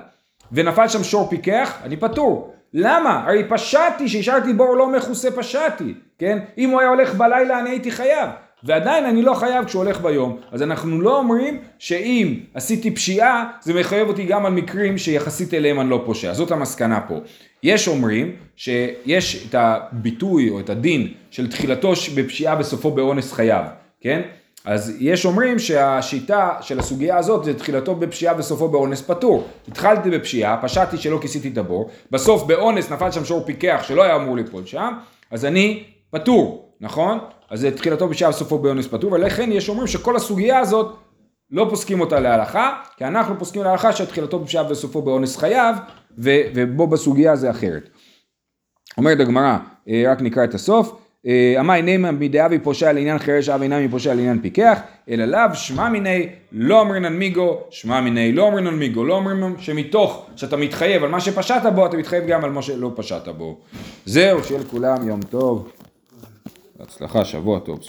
ונפל 0.51 0.87
שם 0.87 1.03
שור 1.03 1.29
פיקח, 1.29 1.79
אני 1.83 1.97
פטור. 1.97 2.53
למה? 2.73 3.23
הרי 3.27 3.43
פשעתי, 3.49 4.07
שהשארתי 4.09 4.53
בור 4.53 4.75
לא 4.77 4.91
מכוסה 4.91 5.31
פשעתי, 5.31 5.93
כן? 6.19 6.39
אם 6.57 6.69
הוא 6.69 6.79
היה 6.79 6.89
הולך 6.89 7.13
בלילה 7.13 7.59
אני 7.59 7.69
הייתי 7.69 7.91
חייב, 7.91 8.29
ועדיין 8.63 9.05
אני 9.05 9.21
לא 9.21 9.33
חייב 9.33 9.65
כשהוא 9.65 9.83
הולך 9.83 10.01
ביום. 10.01 10.37
אז 10.51 10.61
אנחנו 10.61 11.01
לא 11.01 11.17
אומרים 11.17 11.59
שאם 11.79 12.39
עשיתי 12.53 12.91
פשיעה, 12.91 13.45
זה 13.61 13.73
מחייב 13.73 14.07
אותי 14.07 14.25
גם 14.25 14.45
על 14.45 14.53
מקרים 14.53 14.97
שיחסית 14.97 15.53
אליהם 15.53 15.79
אני 15.79 15.89
לא 15.89 16.01
פושע. 16.05 16.33
זאת 16.33 16.51
המסקנה 16.51 17.01
פה. 17.01 17.15
יש 17.63 17.87
אומרים 17.87 18.31
שיש 18.55 19.47
את 19.49 19.55
הביטוי 19.55 20.49
או 20.49 20.59
את 20.59 20.69
הדין 20.69 21.07
של 21.31 21.49
תחילתו 21.49 21.93
בפשיעה 22.15 22.55
בסופו 22.55 22.91
באונס 22.91 23.33
חייב, 23.33 23.65
כן? 24.01 24.21
אז 24.65 24.97
יש 24.99 25.25
אומרים 25.25 25.59
שהשיטה 25.59 26.49
של 26.61 26.79
הסוגיה 26.79 27.17
הזאת 27.17 27.43
זה 27.43 27.53
תחילתו 27.53 27.95
בפשיעה 27.95 28.37
וסופו 28.37 28.67
באונס 28.69 29.01
פטור. 29.01 29.47
התחלתי 29.67 30.09
בפשיעה, 30.09 30.61
פשעתי 30.61 30.97
שלא 30.97 31.17
כיסיתי 31.21 31.47
את 31.47 31.57
הבור, 31.57 31.89
בסוף 32.11 32.43
באונס 32.43 32.91
נפל 32.91 33.11
שם 33.11 33.25
שור 33.25 33.43
פיקח 33.45 33.83
שלא 33.87 34.03
היה 34.03 34.15
אמור 34.15 34.35
ליפול 34.35 34.65
שם, 34.65 34.93
אז 35.31 35.45
אני 35.45 35.83
פטור, 36.11 36.69
נכון? 36.81 37.19
אז 37.53 37.59
זה 37.59 37.71
תחילתו 37.71 38.07
בפשיעה 38.07 38.29
וסופו 38.29 38.59
באונס 38.59 38.87
פטור, 38.87 39.11
ולכן 39.11 39.51
יש 39.51 39.69
אומרים 39.69 39.87
שכל 39.87 40.15
הסוגיה 40.15 40.59
הזאת 40.59 40.95
לא 41.51 41.67
פוסקים 41.69 42.01
אותה 42.01 42.19
להלכה, 42.19 42.73
כי 42.97 43.05
אנחנו 43.05 43.39
פוסקים 43.39 43.63
להלכה 43.63 43.93
שתחילתו 43.93 44.39
בפשיעה 44.39 44.71
וסופו 44.71 45.01
באונס 45.01 45.37
חייב, 45.37 45.75
ובו 46.17 46.87
בסוגיה 46.87 47.35
זה 47.35 47.49
אחרת. 47.49 47.89
אומרת 48.97 49.19
הגמרא, 49.19 49.57
רק 50.07 50.21
נקרא 50.21 50.43
את 50.43 50.53
הסוף, 50.53 50.95
אמי 51.59 51.81
נאמא 51.81 52.11
מדאבי 52.11 52.59
פושע 52.59 52.91
לעניין 52.91 53.19
חירש 53.19 53.49
אבי 53.49 53.67
נמי 53.67 53.89
פושע 53.89 54.13
לעניין 54.13 54.41
פיקח, 54.41 54.79
אלא 55.09 55.25
לאו 55.25 55.53
שמע 55.53 55.89
מיני 55.89 56.29
לא 56.51 56.79
אומרינן 56.79 57.13
מיגו, 57.13 57.61
שמע 57.69 58.01
מיני 58.01 58.31
לא 58.31 58.43
אומרינן 58.43 58.73
מיגו, 58.73 59.03
לא 59.03 59.13
אומרים 59.13 59.55
שמתוך 59.59 60.25
שאתה 60.35 60.57
מתחייב 60.57 61.03
על 61.03 61.09
מה 61.09 61.19
שפשעת 61.19 61.73
בו, 61.75 61.85
אתה 61.85 61.97
מתחייב 61.97 62.27
גם 62.27 62.43
על 62.43 62.51
מה 62.51 62.61
שלא 62.61 62.91
פשעת 62.95 63.27
בו. 63.27 63.57
זהו, 64.05 64.43
שיהיה 64.43 64.61
לכולם 64.61 65.07
יום 65.07 65.19
טוב, 65.21 65.71
בהצלחה, 66.83 67.25
שבוע 67.25 67.59
טוב. 67.59 67.79